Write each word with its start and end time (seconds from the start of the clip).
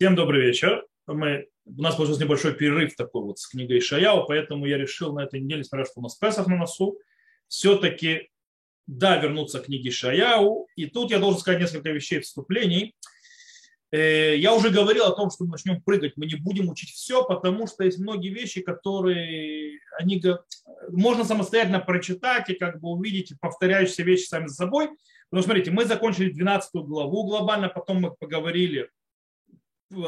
Всем 0.00 0.14
добрый 0.14 0.46
вечер. 0.46 0.86
Мы, 1.08 1.48
у 1.64 1.82
нас 1.82 1.96
получился 1.96 2.22
небольшой 2.22 2.54
перерыв 2.54 2.94
такой 2.94 3.24
вот 3.24 3.40
с 3.40 3.48
книгой 3.48 3.80
Шаяу, 3.80 4.26
поэтому 4.28 4.64
я 4.64 4.78
решил 4.78 5.12
на 5.12 5.24
этой 5.24 5.40
неделе, 5.40 5.62
несмотря 5.62 5.86
что 5.86 5.98
у 5.98 6.02
нас 6.04 6.14
Песах 6.14 6.46
на 6.46 6.56
носу, 6.56 6.96
все-таки, 7.48 8.28
да, 8.86 9.16
вернуться 9.16 9.58
к 9.58 9.64
книге 9.64 9.90
Шаяу. 9.90 10.68
И 10.76 10.86
тут 10.86 11.10
я 11.10 11.18
должен 11.18 11.40
сказать 11.40 11.60
несколько 11.60 11.90
вещей 11.90 12.20
вступлений. 12.20 12.94
Э, 13.90 14.36
я 14.36 14.54
уже 14.54 14.70
говорил 14.70 15.02
о 15.02 15.16
том, 15.16 15.32
что 15.32 15.42
мы 15.42 15.50
начнем 15.50 15.82
прыгать, 15.82 16.12
мы 16.14 16.26
не 16.26 16.36
будем 16.36 16.68
учить 16.68 16.90
все, 16.90 17.24
потому 17.24 17.66
что 17.66 17.82
есть 17.82 17.98
многие 17.98 18.28
вещи, 18.28 18.60
которые 18.60 19.80
они, 19.98 20.22
можно 20.90 21.24
самостоятельно 21.24 21.80
прочитать 21.80 22.48
и 22.50 22.54
как 22.54 22.80
бы 22.80 22.90
увидеть 22.90 23.32
повторяющиеся 23.40 24.04
вещи 24.04 24.28
сами 24.28 24.46
за 24.46 24.54
собой. 24.54 24.90
Что, 25.32 25.42
смотрите, 25.42 25.72
мы 25.72 25.86
закончили 25.86 26.30
12 26.30 26.70
главу 26.84 27.24
глобально, 27.24 27.68
потом 27.68 28.02
мы 28.02 28.12
поговорили 28.12 28.90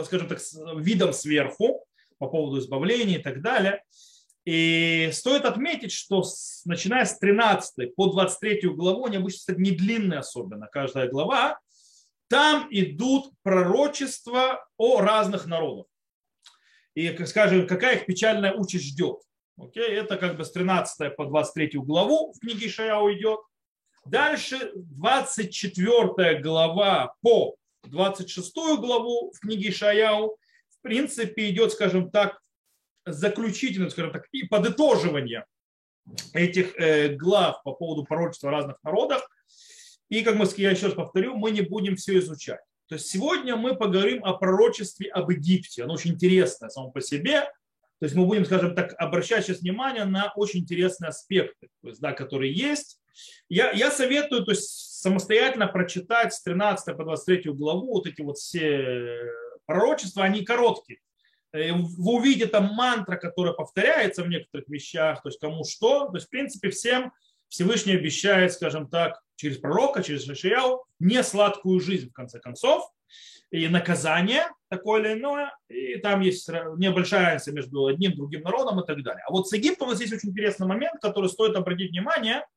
скажем 0.04 0.28
так, 0.28 0.38
видом 0.76 1.12
сверху 1.12 1.84
по 2.18 2.28
поводу 2.28 2.58
избавления 2.58 3.18
и 3.18 3.22
так 3.22 3.42
далее. 3.42 3.82
И 4.44 5.10
стоит 5.12 5.44
отметить, 5.44 5.92
что 5.92 6.22
с, 6.22 6.62
начиная 6.64 7.04
с 7.04 7.18
13 7.18 7.94
по 7.94 8.06
23 8.06 8.68
главу, 8.70 9.04
они 9.06 9.18
обычно, 9.18 9.38
кстати, 9.38 9.60
не 9.60 9.70
длинные 9.70 10.20
особенно, 10.20 10.66
каждая 10.66 11.08
глава, 11.08 11.58
там 12.28 12.68
идут 12.70 13.32
пророчества 13.42 14.64
о 14.76 15.00
разных 15.00 15.46
народах. 15.46 15.86
И, 16.94 17.24
скажем, 17.26 17.66
какая 17.66 17.96
их 17.96 18.06
печальная 18.06 18.52
участь 18.52 18.86
ждет. 18.86 19.20
Окей, 19.58 19.90
это 19.90 20.16
как 20.16 20.36
бы 20.36 20.44
с 20.44 20.52
13 20.52 21.16
по 21.16 21.26
23 21.26 21.78
главу 21.80 22.32
в 22.32 22.40
книге 22.40 22.68
Шаяу 22.68 23.12
идет. 23.12 23.40
Дальше 24.06 24.72
24 24.74 26.40
глава 26.40 27.14
по 27.20 27.56
26 27.84 28.54
главу 28.78 29.32
в 29.32 29.40
книге 29.40 29.70
Шаяу, 29.72 30.36
в 30.70 30.82
принципе, 30.82 31.50
идет, 31.50 31.72
скажем 31.72 32.10
так, 32.10 32.40
заключительное, 33.06 33.90
скажем 33.90 34.12
так, 34.12 34.26
и 34.32 34.46
подытоживание 34.46 35.44
этих 36.32 36.78
э, 36.78 37.14
глав 37.14 37.62
по 37.62 37.72
поводу 37.72 38.04
пророчества 38.04 38.50
разных 38.50 38.76
народах. 38.82 39.28
И, 40.08 40.22
как 40.22 40.36
мы, 40.36 40.46
я 40.56 40.70
еще 40.70 40.86
раз 40.86 40.94
повторю, 40.94 41.36
мы 41.36 41.50
не 41.50 41.60
будем 41.60 41.96
все 41.96 42.18
изучать. 42.18 42.60
То 42.88 42.96
есть 42.96 43.06
сегодня 43.06 43.56
мы 43.56 43.76
поговорим 43.76 44.24
о 44.24 44.34
пророчестве 44.34 45.08
об 45.10 45.30
Египте. 45.30 45.84
Оно 45.84 45.94
очень 45.94 46.12
интересное 46.12 46.68
само 46.70 46.90
по 46.90 47.00
себе. 47.00 47.42
То 48.00 48.06
есть 48.06 48.16
мы 48.16 48.26
будем, 48.26 48.44
скажем 48.44 48.74
так, 48.74 48.94
обращать 48.98 49.44
сейчас 49.44 49.60
внимание 49.60 50.04
на 50.04 50.32
очень 50.34 50.60
интересные 50.60 51.10
аспекты, 51.10 51.68
то 51.82 51.88
есть, 51.88 52.00
да, 52.00 52.12
которые 52.12 52.52
есть. 52.52 52.98
Я, 53.48 53.70
я 53.72 53.90
советую 53.90 54.44
то 54.44 54.52
есть, 54.52 54.70
самостоятельно 55.00 55.66
прочитать 55.66 56.34
с 56.34 56.42
13 56.42 56.96
по 56.96 57.04
23 57.04 57.52
главу 57.52 57.94
вот 57.94 58.06
эти 58.06 58.22
вот 58.22 58.38
все 58.38 59.18
пророчества, 59.66 60.24
они 60.24 60.44
короткие. 60.44 61.00
Э, 61.52 61.72
вы 61.72 62.14
увидите 62.14 62.46
там 62.46 62.74
мантра, 62.74 63.16
которая 63.16 63.54
повторяется 63.54 64.22
в 64.22 64.28
некоторых 64.28 64.68
вещах, 64.68 65.22
то 65.22 65.28
есть 65.28 65.40
кому 65.40 65.64
что. 65.64 66.08
То 66.08 66.16
есть, 66.16 66.26
в 66.26 66.30
принципе, 66.30 66.70
всем 66.70 67.12
Всевышний 67.48 67.94
обещает, 67.94 68.52
скажем 68.52 68.88
так, 68.88 69.20
через 69.36 69.58
пророка, 69.58 70.02
через 70.02 70.24
Шишияу, 70.24 70.84
не 70.98 71.22
сладкую 71.22 71.80
жизнь, 71.80 72.10
в 72.10 72.12
конце 72.12 72.38
концов, 72.38 72.88
и 73.50 73.66
наказание 73.66 74.44
такое 74.68 75.00
или 75.00 75.18
иное, 75.18 75.52
и 75.68 75.96
там 75.96 76.20
есть 76.20 76.48
небольшая 76.48 77.24
разница 77.24 77.50
между 77.50 77.86
одним 77.86 78.14
другим 78.14 78.42
народом 78.42 78.80
и 78.80 78.86
так 78.86 79.02
далее. 79.02 79.24
А 79.26 79.32
вот 79.32 79.48
с 79.48 79.52
Египтом 79.52 79.88
у 79.88 79.90
нас 79.90 80.00
есть 80.00 80.12
очень 80.12 80.28
интересный 80.28 80.68
момент, 80.68 81.00
который 81.00 81.28
стоит 81.28 81.56
обратить 81.56 81.90
внимание– 81.90 82.44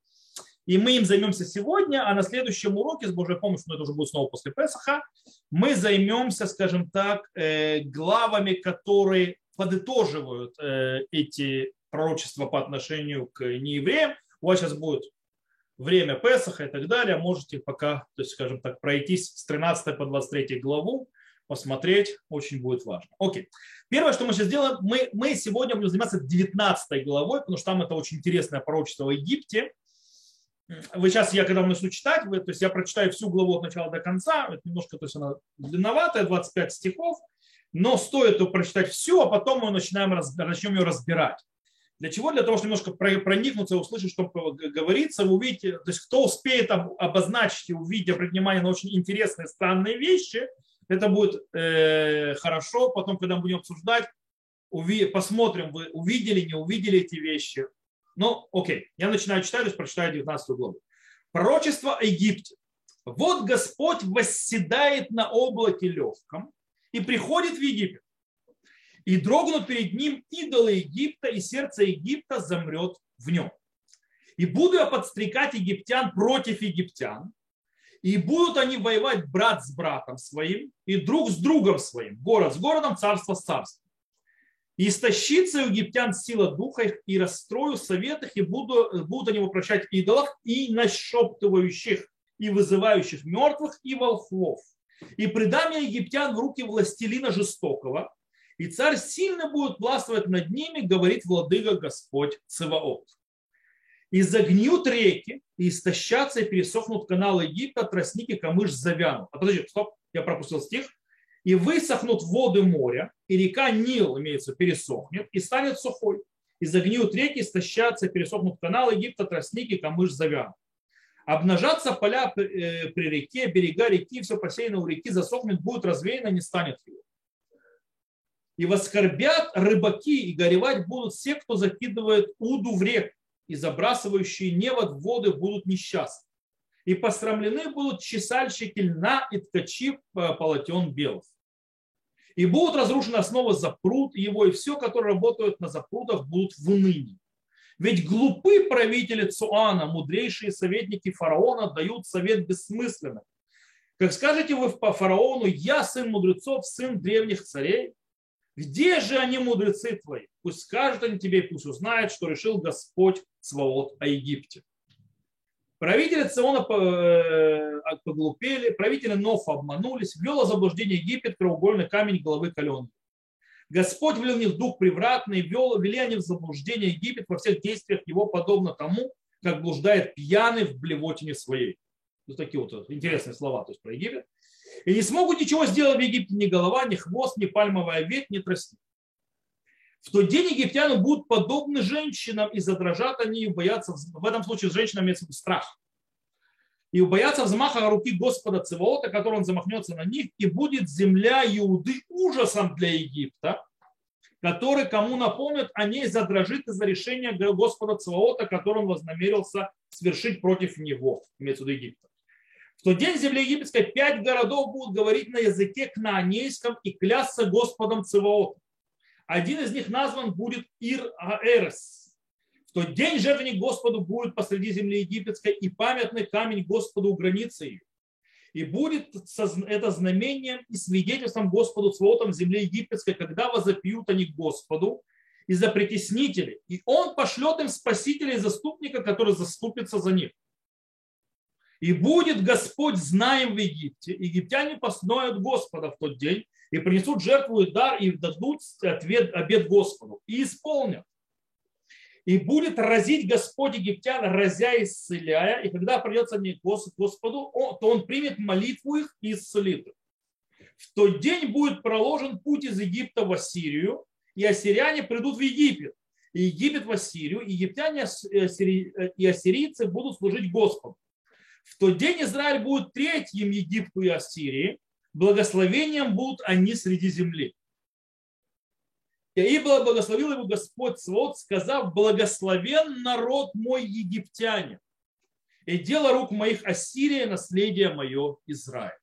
и 0.66 0.78
мы 0.78 0.98
им 0.98 1.06
займемся 1.06 1.46
сегодня, 1.46 2.08
а 2.08 2.14
на 2.14 2.24
следующем 2.24 2.78
уроке, 2.78 3.08
с 3.08 3.12
Божьей 3.12 3.38
помощью, 3.38 3.66
но 3.68 3.76
это 3.76 3.84
уже 3.84 3.94
будет 3.94 4.10
снова 4.10 4.28
после 4.28 4.52
Песаха, 4.52 5.04
мы 5.52 5.76
займемся, 5.76 6.48
скажем 6.48 6.90
так, 6.90 7.30
э, 7.36 7.82
главами, 7.82 8.54
которые 8.54 9.38
подытоживают 9.58 10.56
э, 10.60 11.02
эти 11.12 11.74
пророчества 11.90 12.46
по 12.46 12.60
отношению 12.60 13.28
к 13.28 13.44
неевреям. 13.44 14.14
У 14.42 14.48
вас 14.48 14.60
сейчас 14.60 14.74
будет 14.74 15.04
время 15.78 16.16
Песаха 16.16 16.66
и 16.66 16.72
так 16.72 16.88
далее. 16.88 17.18
Можете 17.18 17.60
пока, 17.60 18.06
то 18.16 18.22
есть, 18.22 18.32
скажем 18.32 18.62
так, 18.62 18.80
пройтись 18.80 19.34
с 19.36 19.46
13 19.46 19.98
по 19.98 20.06
23 20.06 20.60
главу, 20.60 21.10
посмотреть, 21.48 22.18
очень 22.30 22.62
будет 22.62 22.86
важно. 22.86 23.10
Окей. 23.20 23.50
Первое, 23.90 24.14
что 24.14 24.26
мы 24.26 24.34
сейчас 24.34 24.48
сделаем, 24.48 24.78
мы, 24.82 25.10
мы 25.14 25.36
сегодня 25.36 25.76
будем 25.76 25.90
заниматься 25.90 26.20
19 26.20 27.06
главой, 27.06 27.42
потому 27.42 27.58
что 27.58 27.66
там 27.66 27.82
это 27.82 27.94
очень 27.96 28.18
интересное 28.18 28.62
пророчество 28.62 29.06
в 29.06 29.12
Египте 29.12 29.74
вы 30.96 31.10
сейчас, 31.10 31.34
я 31.34 31.44
когда 31.44 31.66
начну 31.66 31.90
читать, 31.90 32.26
вы, 32.26 32.40
то 32.40 32.52
есть 32.52 32.62
я 32.62 32.70
прочитаю 32.70 33.12
всю 33.12 33.30
главу 33.30 33.56
от 33.56 33.64
начала 33.64 33.92
до 33.92 34.00
конца, 34.00 34.48
это 34.48 34.62
немножко, 34.64 34.98
то 34.98 35.06
есть 35.06 35.16
она 35.16 35.36
длинноватая, 35.58 36.24
25 36.24 36.72
стихов, 36.74 37.18
но 37.72 37.98
стоит 37.98 38.52
прочитать 38.52 38.90
всю, 38.90 39.22
а 39.22 39.28
потом 39.28 39.62
мы 39.62 39.72
начинаем, 39.72 40.18
начнем 40.38 40.76
ее 40.76 40.84
разбирать. 40.84 41.44
Для 42.00 42.12
чего? 42.12 42.32
Для 42.32 42.44
того, 42.44 42.58
чтобы 42.58 42.72
немножко 42.72 42.92
проникнуться, 42.92 43.78
услышать, 43.78 44.12
что 44.12 44.30
говорится, 44.30 45.24
вы 45.24 45.34
увидите, 45.36 45.78
то 45.78 45.88
есть 45.88 46.02
кто 46.02 46.26
успеет 46.26 46.70
обозначить 46.70 47.70
и 47.70 47.74
увидеть, 47.74 48.18
внимание 48.18 48.62
на 48.62 48.70
очень 48.70 48.94
интересные, 48.96 49.48
странные 49.48 49.98
вещи, 49.98 50.48
это 50.90 51.08
будет 51.08 51.42
э, 51.54 52.36
хорошо. 52.36 52.90
Потом, 52.90 53.18
когда 53.18 53.36
мы 53.36 53.44
будем 53.44 53.58
обсуждать, 53.60 54.06
посмотрим, 55.14 55.72
вы 55.72 55.90
увидели, 55.94 56.42
не 56.42 56.56
увидели 56.56 57.00
эти 57.00 57.16
вещи, 57.16 57.68
ну, 58.16 58.48
окей, 58.52 58.92
я 58.98 59.10
начинаю 59.10 59.44
читать, 59.44 59.62
то 59.62 59.68
есть 59.68 59.78
прочитаю 59.78 60.14
19 60.14 60.48
главу. 60.56 60.80
Пророчество 61.32 61.98
о 61.98 62.04
Египте. 62.04 62.56
Вот 63.06 63.46
Господь 63.46 64.04
восседает 64.04 65.12
на 65.12 65.30
облаке 65.30 65.88
легком 65.90 66.52
и 66.92 67.02
приходит 67.02 67.58
в 67.58 67.62
Египет. 67.62 68.02
И 69.06 69.18
дрогнут 69.18 69.68
перед 69.68 69.94
ним 69.94 70.24
идолы 70.30 70.74
Египта, 70.74 71.28
и 71.28 71.42
сердце 71.42 71.84
Египта 71.84 72.40
замрет 72.40 72.96
в 73.18 73.30
нем. 73.30 73.52
И 74.38 74.46
буду 74.46 74.78
я 74.78 74.86
подстрекать 74.86 75.54
египтян 75.54 76.12
против 76.12 76.62
египтян, 76.62 77.34
и 78.02 78.18
будут 78.18 78.58
они 78.58 78.78
воевать 78.78 79.30
брат 79.30 79.64
с 79.64 79.72
братом 79.72 80.18
своим, 80.18 80.72
и 80.86 80.98
друг 80.98 81.30
с 81.30 81.38
другом 81.38 81.80
своим, 81.80 82.18
город 82.18 82.54
с 82.54 82.58
городом, 82.58 82.98
царство 82.98 83.34
с 83.34 83.44
царством. 83.44 83.83
И 84.76 84.88
истощится 84.88 85.64
у 85.64 85.68
египтян 85.68 86.14
сила 86.14 86.56
духа 86.56 86.84
их, 86.84 86.96
и 87.06 87.20
расстрою 87.20 87.78
совет 87.78 88.24
их, 88.24 88.32
и 88.36 88.42
буду, 88.42 89.06
будут 89.06 89.30
они 89.30 89.40
воплощать 89.40 89.86
идолов, 89.92 90.30
и 90.44 90.74
нашептывающих, 90.74 92.08
и 92.40 92.50
вызывающих 92.50 93.24
мертвых, 93.24 93.80
и 93.84 93.94
волхвов. 93.94 94.60
И 95.18 95.28
предам 95.28 95.74
я 95.74 95.80
египтян 95.80 96.36
в 96.36 96.40
руки 96.40 96.64
властелина 96.64 97.32
жестокого, 97.32 98.12
и 98.58 98.68
царь 98.68 98.98
сильно 98.98 99.52
будет 99.52 99.80
властвовать 99.80 100.28
над 100.28 100.50
ними, 100.50 100.82
говорит 100.82 101.26
владыка 101.26 101.76
Господь 101.76 102.40
Цеваот. 102.48 103.06
И 104.10 104.22
загниют 104.22 104.88
реки, 104.88 105.42
и 105.58 105.70
истощатся, 105.70 106.42
и 106.42 106.46
пересохнут 106.46 107.08
каналы 107.08 107.46
Египта, 107.46 107.84
тростники, 107.84 108.36
камыш 108.36 108.72
завянут. 108.72 109.28
А 109.32 109.40
подожди, 109.40 109.66
стоп, 109.68 109.96
я 110.14 110.22
пропустил 110.22 110.62
стих 110.62 110.88
и 111.44 111.56
высохнут 111.56 112.24
воды 112.24 112.64
моря, 112.64 113.12
и 113.28 113.38
река 113.38 113.72
Нил, 113.72 114.20
имеется, 114.20 114.56
пересохнет, 114.56 115.28
и 115.32 115.40
станет 115.40 115.80
сухой. 115.80 116.24
И 116.60 116.66
загниют 116.66 117.14
реки, 117.14 117.42
истощатся, 117.42 118.08
пересохнут 118.08 118.58
каналы 118.62 118.94
Египта, 118.94 119.26
тростники, 119.26 119.78
камыш 119.78 120.12
завянут. 120.12 120.56
Обнажатся 121.26 121.94
поля 121.94 122.34
э, 122.36 122.90
при 122.90 123.10
реке, 123.10 123.48
берега 123.48 123.90
реки, 123.90 124.22
все 124.22 124.38
посеяно 124.38 124.80
у 124.80 124.88
реки 124.88 125.10
засохнет, 125.10 125.62
будет 125.62 125.86
развеяно, 125.86 126.28
не 126.28 126.42
станет 126.42 126.78
его. 126.86 127.00
И 128.58 128.66
воскорбят 128.66 129.52
рыбаки, 129.56 130.30
и 130.30 130.34
горевать 130.34 130.88
будут 130.88 131.14
все, 131.14 131.36
кто 131.36 131.56
закидывает 131.56 132.28
уду 132.40 132.76
в 132.76 132.84
рек, 132.84 133.14
и 133.48 133.56
забрасывающие 133.56 134.52
невод 134.54 134.92
в 134.92 135.02
воды 135.02 135.34
будут 135.34 135.66
несчастны. 135.66 136.28
И 136.86 136.94
посрамлены 136.94 137.72
будут 137.72 138.02
чесальщики 138.02 138.80
льна 138.80 139.28
и 139.32 139.38
ткачи 139.38 140.00
полотен 140.14 140.94
белых. 140.94 141.24
И 142.36 142.46
будут 142.46 142.76
разрушены 142.76 143.18
основы 143.18 143.54
запрут 143.54 144.16
его, 144.16 144.46
и 144.46 144.52
все, 144.52 144.78
которые 144.78 145.14
работают 145.14 145.60
на 145.60 145.68
запрутах, 145.68 146.28
будут 146.28 146.54
в 146.58 146.70
унынии. 146.70 147.20
Ведь 147.80 148.08
глупы 148.08 148.66
правители 148.70 149.30
Цуана, 149.30 149.86
мудрейшие 149.86 150.52
советники 150.52 151.12
фараона, 151.12 151.72
дают 151.72 152.08
совет 152.08 152.48
бессмысленный. 152.48 153.22
Как 154.00 154.14
скажете 154.14 154.56
вы 154.56 154.70
по 154.70 154.94
фараону, 154.94 155.46
я 155.46 155.84
сын 155.84 156.10
мудрецов, 156.10 156.66
сын 156.66 157.00
древних 157.00 157.44
царей, 157.44 157.94
где 158.56 159.00
же 159.00 159.18
они, 159.18 159.40
мудрецы 159.40 160.00
твои? 160.04 160.28
Пусть 160.44 160.62
скажут 160.62 161.04
они 161.04 161.18
тебе, 161.18 161.42
пусть 161.44 161.66
узнают, 161.66 162.12
что 162.12 162.28
решил 162.28 162.60
Господь 162.60 163.24
Свобод 163.40 163.96
о 164.00 164.08
Египте. 164.08 164.64
Правители 165.84 166.24
Циона 166.30 166.60
э, 166.60 167.82
поглупели, 168.06 168.70
правители 168.70 169.16
Нофа 169.16 169.52
обманулись, 169.52 170.16
ввел 170.16 170.46
заблуждение 170.46 170.98
Египет 170.98 171.36
краеугольный 171.38 171.90
камень 171.90 172.24
головы 172.24 172.54
каленый. 172.54 172.88
Господь 173.68 174.16
влил 174.16 174.38
в 174.38 174.40
них 174.40 174.56
дух 174.56 174.78
превратный, 174.78 175.42
ввел, 175.42 175.78
вели 175.82 175.98
они 175.98 176.16
в 176.16 176.22
заблуждение 176.22 176.92
Египет 176.92 177.26
во 177.28 177.38
всех 177.38 177.60
действиях 177.60 178.00
его, 178.06 178.28
подобно 178.28 178.74
тому, 178.74 179.14
как 179.42 179.62
блуждает 179.62 180.16
пьяный 180.16 180.64
в 180.64 180.80
блевотине 180.80 181.36
своей. 181.36 181.78
Вот 182.28 182.38
такие 182.38 182.64
вот 182.64 182.90
интересные 182.90 183.34
слова 183.34 183.66
то 183.66 183.74
есть 183.74 183.82
про 183.82 183.92
Египет. 183.92 184.26
И 184.86 184.94
не 184.94 185.02
смогут 185.02 185.42
ничего 185.42 185.66
сделать 185.66 185.98
в 185.98 186.02
Египте 186.02 186.34
ни 186.34 186.46
голова, 186.46 186.86
ни 186.86 186.96
хвост, 186.96 187.36
ни 187.36 187.46
пальмовая 187.46 188.04
ветвь, 188.04 188.30
ни 188.30 188.40
тростник. 188.40 188.80
В 190.04 190.12
тот 190.12 190.28
день 190.28 190.54
египтяне 190.54 190.98
будут 190.98 191.30
подобны 191.30 191.82
женщинам, 191.82 192.50
и 192.50 192.60
задрожат 192.60 193.22
они, 193.22 193.44
и 193.44 193.48
боятся, 193.48 193.94
в 193.96 194.26
этом 194.26 194.44
случае 194.44 194.70
с 194.70 194.74
женщинами 194.74 195.06
имеется 195.06 195.32
страх. 195.32 195.80
И 196.92 197.02
боятся 197.02 197.46
взмаха 197.46 197.90
руки 197.90 198.12
Господа 198.12 198.60
Цивоота, 198.60 199.10
который 199.10 199.40
он 199.40 199.46
замахнется 199.46 199.96
на 199.96 200.04
них, 200.04 200.28
и 200.38 200.46
будет 200.46 200.90
земля 200.90 201.44
Иуды 201.46 202.04
ужасом 202.10 202.76
для 202.76 202.94
Египта, 202.94 203.64
который 204.42 204.86
кому 204.88 205.16
напомнит 205.16 205.70
о 205.74 205.86
ней 205.86 206.06
задрожит 206.08 206.68
из-за 206.68 206.86
решения 206.86 207.32
Господа 207.32 207.96
Цивоота, 207.96 208.46
который 208.46 208.80
он 208.80 208.88
вознамерился 208.88 209.72
свершить 209.88 210.42
против 210.42 210.78
него, 210.78 211.24
имеется 211.40 211.64
в 211.64 211.68
виду 211.68 211.80
Египта. 211.80 212.08
В 212.78 212.84
тот 212.84 212.98
день 212.98 213.16
в 213.18 213.22
земле 213.22 213.44
египетской 213.44 213.84
пять 213.84 214.22
городов 214.22 214.74
будут 214.74 214.94
говорить 214.94 215.30
на 215.30 215.38
языке 215.38 215.88
кнаанейском 215.88 216.78
и 216.84 216.92
клясться 216.92 217.46
Господом 217.46 218.04
Цивоотом. 218.04 218.62
Один 219.26 219.60
из 219.60 219.72
них 219.74 219.90
назван 219.90 220.34
будет 220.34 220.66
Ир-Аэрес. 220.80 222.14
В 222.68 222.72
тот 222.74 222.94
день 222.94 223.20
жертвенник 223.20 223.60
Господу 223.60 224.02
будет 224.02 224.36
посреди 224.36 224.72
земли 224.72 225.02
египетской 225.02 225.54
и 225.54 225.70
памятный 225.70 226.26
камень 226.26 226.66
Господу 226.66 227.10
у 227.10 227.16
границы 227.16 227.66
ее. 227.66 227.82
И 228.54 228.64
будет 228.64 229.16
это 229.68 229.92
знамением 229.92 230.64
и 230.70 230.76
свидетельством 230.76 231.50
Господу 231.50 231.92
Цвотом 231.92 232.32
в 232.32 232.36
земле 232.36 232.64
египетской, 232.64 233.14
когда 233.14 233.52
возопьют 233.52 234.10
они 234.10 234.26
к 234.26 234.36
Господу 234.36 235.04
из-за 235.48 235.70
притеснителей. 235.70 236.60
И 236.68 236.82
он 236.86 237.16
пошлет 237.16 237.60
им 237.60 237.68
спасителя 237.68 238.36
и 238.36 238.40
заступника, 238.40 239.02
который 239.02 239.34
заступится 239.34 240.00
за 240.00 240.12
них. 240.12 240.32
И 241.80 241.94
будет 241.94 242.44
Господь 242.44 242.96
знаем 242.96 243.56
в 243.56 243.58
Египте. 243.58 244.14
Египтяне 244.14 244.78
посноют 244.78 245.42
Господа 245.42 245.92
в 245.92 245.98
тот 245.98 246.18
день 246.18 246.46
и 246.74 246.80
принесут 246.80 247.22
жертву 247.22 247.62
и 247.62 247.72
дар, 247.72 248.02
и 248.02 248.10
дадут 248.10 248.62
ответ, 248.82 249.32
обед 249.36 249.68
Господу, 249.68 250.24
и 250.26 250.42
исполнят. 250.42 251.04
И 252.26 252.40
будет 252.40 252.80
разить 252.80 253.30
Господь 253.30 253.76
египтян, 253.78 254.24
разя 254.24 254.74
и 254.74 254.84
исцеляя, 254.84 255.62
и 255.62 255.70
когда 255.70 256.00
придется 256.00 256.40
не 256.40 256.60
Господу, 256.64 257.52
то 257.80 257.88
он 257.88 258.08
примет 258.08 258.40
молитву 258.40 258.96
их 258.96 259.16
и 259.22 259.34
исцелит 259.34 259.86
их. 259.86 259.94
В 260.78 260.94
тот 260.96 261.20
день 261.20 261.52
будет 261.52 261.84
проложен 261.84 262.40
путь 262.40 262.66
из 262.66 262.80
Египта 262.80 263.24
в 263.24 263.32
Ассирию, 263.32 264.06
и 264.34 264.44
ассиряне 264.44 265.04
придут 265.04 265.38
в 265.38 265.42
Египет. 265.42 265.94
И 266.34 266.46
Египет 266.46 266.86
в 266.86 266.92
Ассирию, 266.92 267.42
и 267.42 267.52
египтяне 267.52 268.06
и 269.16 269.26
ассирийцы 269.28 269.86
будут 269.86 270.18
служить 270.18 270.52
Господу. 270.52 270.98
В 271.66 271.78
тот 271.78 271.98
день 271.98 272.24
Израиль 272.24 272.64
будет 272.64 272.94
третьим 272.94 273.52
Египту 273.52 274.02
и 274.02 274.08
Ассирии, 274.08 274.80
благословением 275.14 276.16
будут 276.16 276.42
они 276.46 276.76
среди 276.76 277.10
земли. 277.10 277.56
И 279.36 279.60
благословил 279.60 280.32
его 280.32 280.46
Господь 280.46 281.00
Свод, 281.00 281.38
сказав, 281.40 281.94
благословен 281.94 283.02
народ 283.02 283.56
мой 283.56 283.84
египтяне, 283.84 284.80
и 285.66 285.78
дело 285.78 286.12
рук 286.12 286.32
моих 286.32 286.64
Ассирия, 286.66 287.26
наследие 287.26 287.94
мое 287.94 288.38
Израиль. 288.46 288.98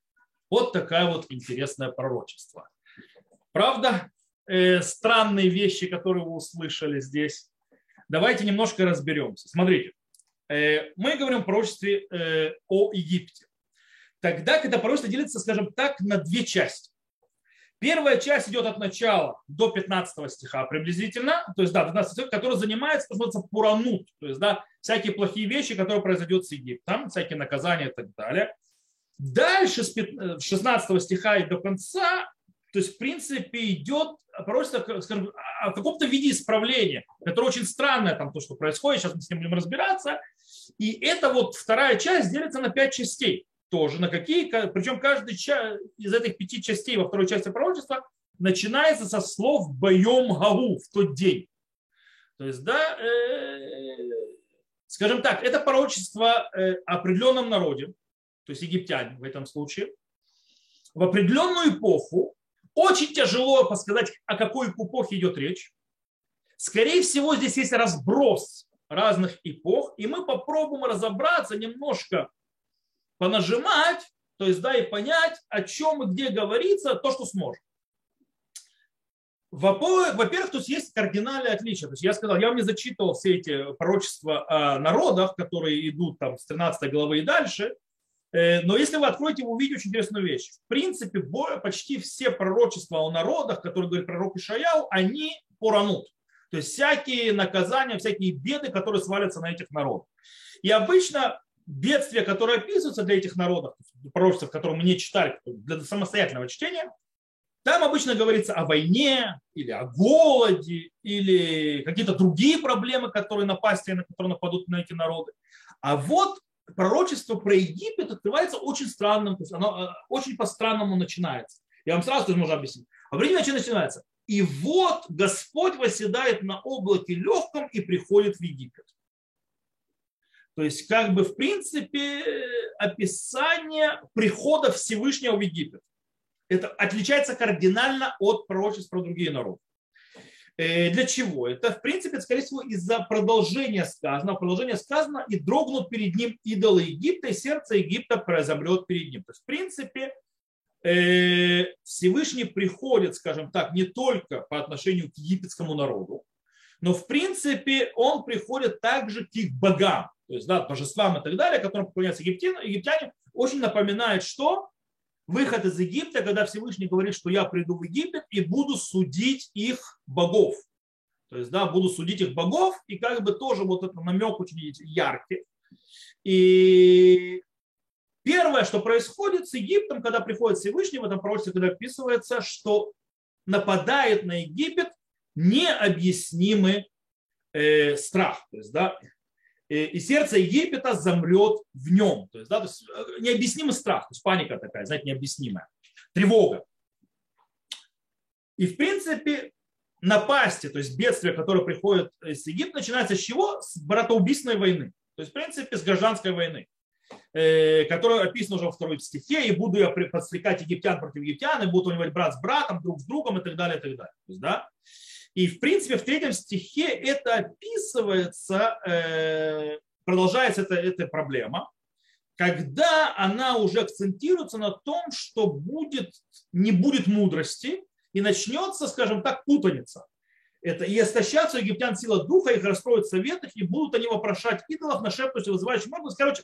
Вот 0.50 0.72
такая 0.72 1.10
вот 1.10 1.26
интересное 1.30 1.90
пророчество. 1.90 2.68
Правда, 3.52 4.10
э, 4.46 4.82
странные 4.82 5.48
вещи, 5.48 5.86
которые 5.86 6.24
вы 6.24 6.32
услышали 6.32 7.00
здесь. 7.00 7.50
Давайте 8.08 8.44
немножко 8.44 8.84
разберемся. 8.84 9.48
Смотрите, 9.48 9.92
э, 10.48 10.92
мы 10.96 11.16
говорим 11.16 11.40
о 11.40 11.42
пророчестве 11.42 12.06
э, 12.10 12.54
о 12.68 12.92
Египте 12.92 13.46
тогда, 14.20 14.58
когда 14.58 14.78
пророчество 14.78 15.10
делится, 15.10 15.40
скажем 15.40 15.72
так, 15.72 16.00
на 16.00 16.18
две 16.18 16.44
части. 16.44 16.90
Первая 17.80 18.18
часть 18.18 18.50
идет 18.50 18.66
от 18.66 18.78
начала 18.78 19.40
до 19.48 19.70
15 19.70 20.30
стиха 20.30 20.64
приблизительно, 20.66 21.50
то 21.56 21.62
есть, 21.62 21.72
да, 21.72 21.84
15 21.84 22.12
стих, 22.12 22.30
который 22.30 22.58
занимается, 22.58 23.06
называется, 23.08 23.40
пуранут, 23.50 24.06
то 24.20 24.26
есть, 24.26 24.38
да, 24.38 24.64
всякие 24.82 25.14
плохие 25.14 25.48
вещи, 25.48 25.74
которые 25.74 26.02
произойдут 26.02 26.46
с 26.46 26.52
Египтом, 26.52 27.08
всякие 27.08 27.38
наказания 27.38 27.88
и 27.88 27.94
так 27.94 28.14
далее. 28.14 28.54
Дальше 29.16 29.82
с 29.82 29.94
16 29.94 30.90
э, 30.90 31.00
стиха 31.00 31.38
и 31.38 31.48
до 31.48 31.58
конца, 31.58 32.30
то 32.72 32.78
есть, 32.78 32.96
в 32.96 32.98
принципе, 32.98 33.70
идет 33.70 34.16
пророчество, 34.44 35.00
скажем, 35.00 35.32
о 35.62 35.72
каком-то 35.72 36.04
виде 36.04 36.30
исправления, 36.30 37.04
которое 37.24 37.48
очень 37.48 37.64
странное, 37.64 38.14
там, 38.14 38.30
то, 38.30 38.40
что 38.40 38.56
происходит, 38.56 39.00
сейчас 39.00 39.14
мы 39.14 39.22
с 39.22 39.30
ним 39.30 39.40
будем 39.40 39.54
разбираться. 39.54 40.20
И 40.78 40.92
это 41.04 41.32
вот 41.32 41.56
вторая 41.56 41.98
часть 41.98 42.30
делится 42.30 42.60
на 42.60 42.68
пять 42.68 42.92
частей 42.92 43.46
тоже, 43.70 44.00
на 44.00 44.08
какие, 44.08 44.50
причем 44.50 45.00
каждый 45.00 45.34
из 45.34 46.14
этих 46.14 46.36
пяти 46.36 46.62
частей 46.62 46.96
во 46.96 47.08
второй 47.08 47.26
части 47.26 47.50
пророчества 47.50 48.06
начинается 48.38 49.06
со 49.06 49.20
слов 49.20 49.70
«боем 49.72 50.32
гау» 50.34 50.78
в 50.78 50.88
тот 50.92 51.14
день. 51.14 51.46
То 52.36 52.46
есть, 52.46 52.64
да, 52.64 52.98
э, 52.98 54.10
скажем 54.86 55.22
так, 55.22 55.44
это 55.44 55.60
пророчество 55.60 56.50
э, 56.54 56.76
определенном 56.86 57.48
народе, 57.48 57.88
то 58.44 58.50
есть 58.50 58.62
египтяне 58.62 59.16
в 59.18 59.24
этом 59.24 59.46
случае, 59.46 59.94
в 60.94 61.02
определенную 61.02 61.78
эпоху. 61.78 62.34
Очень 62.74 63.12
тяжело 63.12 63.68
подсказать, 63.68 64.12
о 64.26 64.36
какой 64.36 64.70
эпохе 64.70 65.18
идет 65.18 65.36
речь. 65.36 65.72
Скорее 66.56 67.02
всего, 67.02 67.36
здесь 67.36 67.56
есть 67.56 67.72
разброс 67.72 68.68
разных 68.88 69.38
эпох, 69.44 69.94
и 69.96 70.06
мы 70.06 70.24
попробуем 70.24 70.84
разобраться 70.84 71.56
немножко 71.56 72.30
понажимать, 73.20 74.00
то 74.38 74.46
есть 74.46 74.62
да, 74.62 74.74
и 74.74 74.88
понять, 74.88 75.38
о 75.50 75.62
чем 75.62 76.02
и 76.02 76.06
где 76.06 76.30
говорится, 76.30 76.94
то, 76.94 77.12
что 77.12 77.26
сможем. 77.26 77.62
Во-первых, 79.50 80.52
тут 80.52 80.68
есть 80.68 80.94
кардинальное 80.94 81.52
отличие. 81.52 81.88
То 81.88 81.92
есть 81.92 82.02
я 82.02 82.14
сказал, 82.14 82.38
я 82.38 82.48
вам 82.48 82.56
не 82.56 82.62
зачитывал 82.62 83.12
все 83.12 83.36
эти 83.36 83.72
пророчества 83.74 84.46
о 84.48 84.78
народах, 84.78 85.34
которые 85.36 85.86
идут 85.90 86.18
там 86.18 86.38
с 86.38 86.46
13 86.46 86.90
главы 86.90 87.18
и 87.18 87.22
дальше. 87.22 87.74
Э, 88.32 88.62
но 88.62 88.76
если 88.76 88.96
вы 88.96 89.06
откроете, 89.06 89.42
вы 89.42 89.50
увидите 89.50 89.80
очень 89.80 89.90
интересную 89.90 90.24
вещь. 90.24 90.52
В 90.52 90.68
принципе, 90.68 91.20
почти 91.62 91.98
все 91.98 92.30
пророчества 92.30 93.00
о 93.00 93.10
народах, 93.10 93.60
которые 93.60 93.88
говорит 93.88 94.06
пророк 94.06 94.36
Ишаяу, 94.36 94.86
они 94.90 95.34
поранут. 95.58 96.06
То 96.50 96.56
есть 96.56 96.72
всякие 96.72 97.32
наказания, 97.34 97.98
всякие 97.98 98.32
беды, 98.32 98.70
которые 98.70 99.02
свалятся 99.02 99.40
на 99.40 99.52
этих 99.52 99.70
народов. 99.72 100.06
И 100.62 100.70
обычно 100.70 101.42
бедствия, 101.70 102.22
которые 102.22 102.58
описываются 102.58 103.04
для 103.04 103.16
этих 103.16 103.36
народов, 103.36 103.74
пророчества, 104.12 104.46
которые 104.46 104.78
мы 104.78 104.84
не 104.84 104.98
читали 104.98 105.38
для 105.44 105.80
самостоятельного 105.80 106.48
чтения, 106.48 106.90
там 107.62 107.84
обычно 107.84 108.14
говорится 108.14 108.54
о 108.54 108.64
войне 108.64 109.38
или 109.54 109.70
о 109.70 109.84
голоде 109.84 110.90
или 111.02 111.82
какие-то 111.82 112.14
другие 112.14 112.58
проблемы, 112.58 113.10
которые 113.10 113.46
напасти, 113.46 113.90
на 113.90 114.04
которые 114.04 114.30
нападут 114.30 114.66
на 114.68 114.80
эти 114.80 114.94
народы. 114.94 115.32
А 115.80 115.96
вот 115.96 116.40
пророчество 116.74 117.34
про 117.36 117.54
Египет 117.54 118.10
открывается 118.10 118.56
очень 118.56 118.86
странным, 118.86 119.36
то 119.36 119.42
есть 119.42 119.52
оно 119.52 119.84
э, 119.84 119.88
очень 120.08 120.36
по-странному 120.36 120.96
начинается. 120.96 121.60
Я 121.84 121.94
вам 121.94 122.02
сразу 122.02 122.36
можно 122.36 122.54
объяснить. 122.54 122.86
А 123.10 123.16
в 123.16 123.20
начинается. 123.20 124.04
И 124.26 124.42
вот 124.42 125.04
Господь 125.08 125.76
восседает 125.76 126.42
на 126.42 126.60
облаке 126.60 127.14
легком 127.14 127.66
и 127.72 127.80
приходит 127.80 128.36
в 128.36 128.42
Египет. 128.42 128.86
То 130.60 130.64
есть, 130.64 130.88
как 130.88 131.14
бы, 131.14 131.24
в 131.24 131.36
принципе, 131.36 132.22
описание 132.78 134.02
прихода 134.12 134.70
Всевышнего 134.70 135.36
в 135.36 135.40
Египет. 135.40 135.80
Это 136.50 136.68
отличается 136.68 137.34
кардинально 137.34 138.14
от 138.20 138.46
пророчеств 138.46 138.90
про 138.90 139.00
другие 139.00 139.30
народы. 139.30 139.60
Э, 140.58 140.90
для 140.90 141.06
чего? 141.06 141.48
Это, 141.48 141.72
в 141.72 141.80
принципе, 141.80 142.20
скорее 142.20 142.42
всего, 142.42 142.60
из-за 142.60 143.00
продолжения 143.08 143.86
сказано. 143.86 144.34
Продолжение 144.34 144.76
сказано, 144.76 145.24
и 145.30 145.40
дрогнут 145.40 145.88
перед 145.88 146.14
ним 146.14 146.38
идолы 146.44 146.82
Египта, 146.82 147.28
и 147.28 147.32
сердце 147.32 147.76
Египта 147.76 148.18
произомрет 148.18 148.86
перед 148.86 149.10
ним. 149.12 149.24
То 149.24 149.30
есть, 149.30 149.40
в 149.40 149.46
принципе, 149.46 150.12
э, 150.84 151.72
Всевышний 151.84 152.44
приходит, 152.44 153.14
скажем 153.14 153.50
так, 153.50 153.72
не 153.72 153.84
только 153.84 154.42
по 154.42 154.60
отношению 154.60 155.10
к 155.10 155.16
египетскому 155.16 155.72
народу, 155.72 156.22
но, 156.82 156.92
в 156.92 157.06
принципе, 157.06 157.92
он 157.94 158.24
приходит 158.24 158.82
также 158.82 159.24
к 159.24 159.34
их 159.34 159.54
богам 159.54 160.10
то 160.30 160.36
есть 160.36 160.46
да, 160.46 160.60
божествам 160.60 161.18
и 161.18 161.24
так 161.24 161.34
далее, 161.34 161.58
которым 161.58 161.86
поклоняются 161.86 162.22
египтяне, 162.22 162.64
египтяне, 162.68 163.12
очень 163.32 163.58
напоминает, 163.58 164.22
что 164.22 164.70
выход 165.26 165.64
из 165.64 165.76
Египта, 165.80 166.22
когда 166.22 166.46
Всевышний 166.46 166.86
говорит, 166.86 167.16
что 167.16 167.30
я 167.30 167.44
приду 167.44 167.76
в 167.76 167.82
Египет 167.82 168.22
и 168.30 168.40
буду 168.40 168.76
судить 168.76 169.50
их 169.54 170.00
богов. 170.06 170.54
То 171.30 171.38
есть, 171.38 171.50
да, 171.50 171.66
буду 171.66 171.88
судить 171.88 172.20
их 172.20 172.34
богов, 172.34 172.76
и 172.86 172.96
как 172.96 173.24
бы 173.24 173.32
тоже 173.32 173.64
вот 173.64 173.82
этот 173.82 173.96
намек 173.96 174.38
очень 174.38 174.56
яркий. 174.86 175.42
И 176.22 177.42
первое, 178.22 178.62
что 178.62 178.78
происходит 178.78 179.48
с 179.48 179.54
Египтом, 179.54 180.00
когда 180.00 180.20
приходит 180.20 180.58
Всевышний, 180.58 181.00
в 181.00 181.04
этом 181.04 181.18
пророчестве, 181.18 181.54
когда 181.54 181.68
описывается, 181.70 182.40
что 182.40 182.92
нападает 183.46 184.24
на 184.26 184.42
Египет 184.42 184.92
необъяснимый 185.34 186.88
э, 187.52 187.96
страх. 187.96 188.46
То 188.52 188.58
есть, 188.58 188.72
да, 188.72 188.96
и 189.70 190.00
сердце 190.00 190.38
Египта 190.38 190.94
замрет 190.94 191.58
в 191.74 191.92
нем. 191.92 192.28
То 192.32 192.38
есть, 192.38 192.50
да, 192.50 192.58
то 192.58 192.66
есть 192.66 192.84
необъяснимый 193.20 193.72
страх, 193.72 194.02
то 194.02 194.12
есть 194.12 194.22
паника 194.22 194.58
такая, 194.58 194.84
знаете, 194.84 195.06
необъяснимая, 195.06 195.68
тревога. 196.12 196.64
И 198.56 198.66
в 198.66 198.76
принципе 198.76 199.52
напасти, 200.02 200.68
то 200.68 200.78
есть 200.78 200.98
бедствия, 200.98 201.32
которые 201.32 201.64
приходят 201.64 202.10
из 202.24 202.46
Египта, 202.46 202.78
начинается 202.78 203.14
с 203.14 203.20
чего? 203.20 203.60
С 203.60 203.78
братоубийственной 203.78 204.56
войны. 204.56 204.92
То 205.16 205.22
есть, 205.22 205.30
в 205.30 205.34
принципе, 205.34 205.76
с 205.76 205.82
гражданской 205.82 206.32
войны, 206.32 206.66
э, 207.32 207.84
которая 207.84 208.28
описана 208.28 208.56
уже 208.56 208.66
во 208.66 208.72
второй 208.72 208.98
стихе, 208.98 209.46
и 209.46 209.52
буду 209.52 209.78
я 209.78 209.90
подстрекать 209.90 210.62
египтян 210.62 210.98
против 210.98 211.22
египтян, 211.22 211.62
и 211.62 211.70
будут 211.70 211.92
воевать 211.92 212.12
брат 212.12 212.34
с 212.34 212.40
братом, 212.40 212.82
друг 212.82 213.00
с 213.00 213.04
другом 213.04 213.38
и 213.38 213.44
так 213.44 213.56
далее, 213.56 213.78
и 213.78 213.80
так 213.80 213.96
далее. 213.96 214.14
То 214.26 214.32
есть, 214.32 214.40
да? 214.40 214.68
И, 215.34 215.46
в 215.46 215.60
принципе, 215.60 215.96
в 215.96 216.02
третьем 216.02 216.32
стихе 216.32 216.88
это 216.88 217.36
описывается, 217.36 218.78
э, 218.86 219.78
продолжается 220.04 220.62
эта, 220.62 220.74
эта 220.74 221.06
проблема, 221.06 221.70
когда 222.36 223.14
она 223.16 223.56
уже 223.56 223.80
акцентируется 223.80 224.58
на 224.58 224.70
том, 224.70 225.12
что 225.12 225.46
будет, 225.46 226.10
не 226.52 226.72
будет 226.72 227.06
мудрости, 227.06 227.84
и 228.12 228.20
начнется, 228.20 228.88
скажем 228.88 229.22
так, 229.22 229.44
путаница. 229.44 230.06
Это 230.62 230.84
и 230.84 230.98
истощаться 230.98 231.58
у 231.58 231.60
египтян 231.60 231.96
сила 231.96 232.26
духа, 232.26 232.52
их 232.52 232.64
расстроят 232.64 233.06
их, 233.12 233.56
и 233.56 233.62
будут 233.62 233.94
они 233.94 234.06
вопрошать 234.06 234.62
идолов, 234.68 235.02
нашептывать 235.02 235.46
и 235.46 235.50
вызывающих 235.50 235.86
мертвых. 235.88 236.16
Короче, 236.16 236.42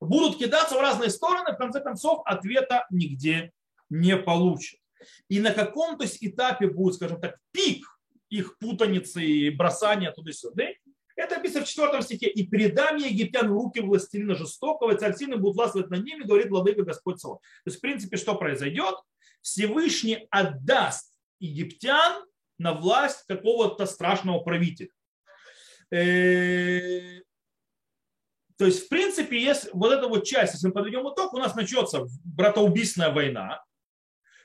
будут 0.00 0.38
кидаться 0.38 0.74
в 0.74 0.80
разные 0.80 1.10
стороны, 1.10 1.52
в 1.52 1.56
конце 1.56 1.80
концов 1.80 2.22
ответа 2.26 2.86
нигде 2.90 3.52
не 3.88 4.16
получат. 4.16 4.80
И 5.28 5.40
на 5.40 5.52
каком-то 5.52 6.06
этапе 6.06 6.68
будет, 6.68 6.94
скажем 6.94 7.20
так, 7.20 7.38
пик 7.52 7.86
их 8.30 8.58
путаницы 8.58 9.22
и 9.22 9.50
бросания 9.50 10.10
туда-сюда. 10.10 10.64
Это 11.16 11.36
описано 11.36 11.64
в 11.64 11.68
четвертом 11.68 12.02
стихе. 12.02 12.28
«И 12.28 12.46
передам 12.46 12.96
египтян 12.96 13.48
в 13.48 13.52
руки 13.52 13.80
властелина 13.80 14.34
жестокого, 14.34 14.92
и 14.92 14.98
царь 14.98 15.14
сильный 15.14 15.36
будет 15.36 15.54
властвовать 15.54 15.90
над 15.90 16.04
ними, 16.04 16.24
говорит 16.24 16.50
владыка 16.50 16.82
Господь 16.82 17.20
Савод». 17.20 17.40
То 17.40 17.68
есть, 17.68 17.78
в 17.78 17.80
принципе, 17.80 18.16
что 18.16 18.34
произойдет? 18.34 18.96
Всевышний 19.40 20.26
отдаст 20.30 21.12
египтян 21.38 22.24
на 22.58 22.72
власть 22.72 23.24
какого-то 23.28 23.86
страшного 23.86 24.40
правителя. 24.40 24.90
Э, 25.90 27.20
то 28.56 28.66
есть, 28.66 28.86
в 28.86 28.88
принципе, 28.88 29.40
если 29.40 29.70
вот 29.72 29.92
эта 29.92 30.08
вот 30.08 30.24
часть, 30.24 30.54
если 30.54 30.68
мы 30.68 30.72
подведем 30.72 31.02
итог, 31.12 31.34
у 31.34 31.38
нас 31.38 31.54
начнется 31.54 32.06
братоубийственная 32.24 33.12
война. 33.12 33.62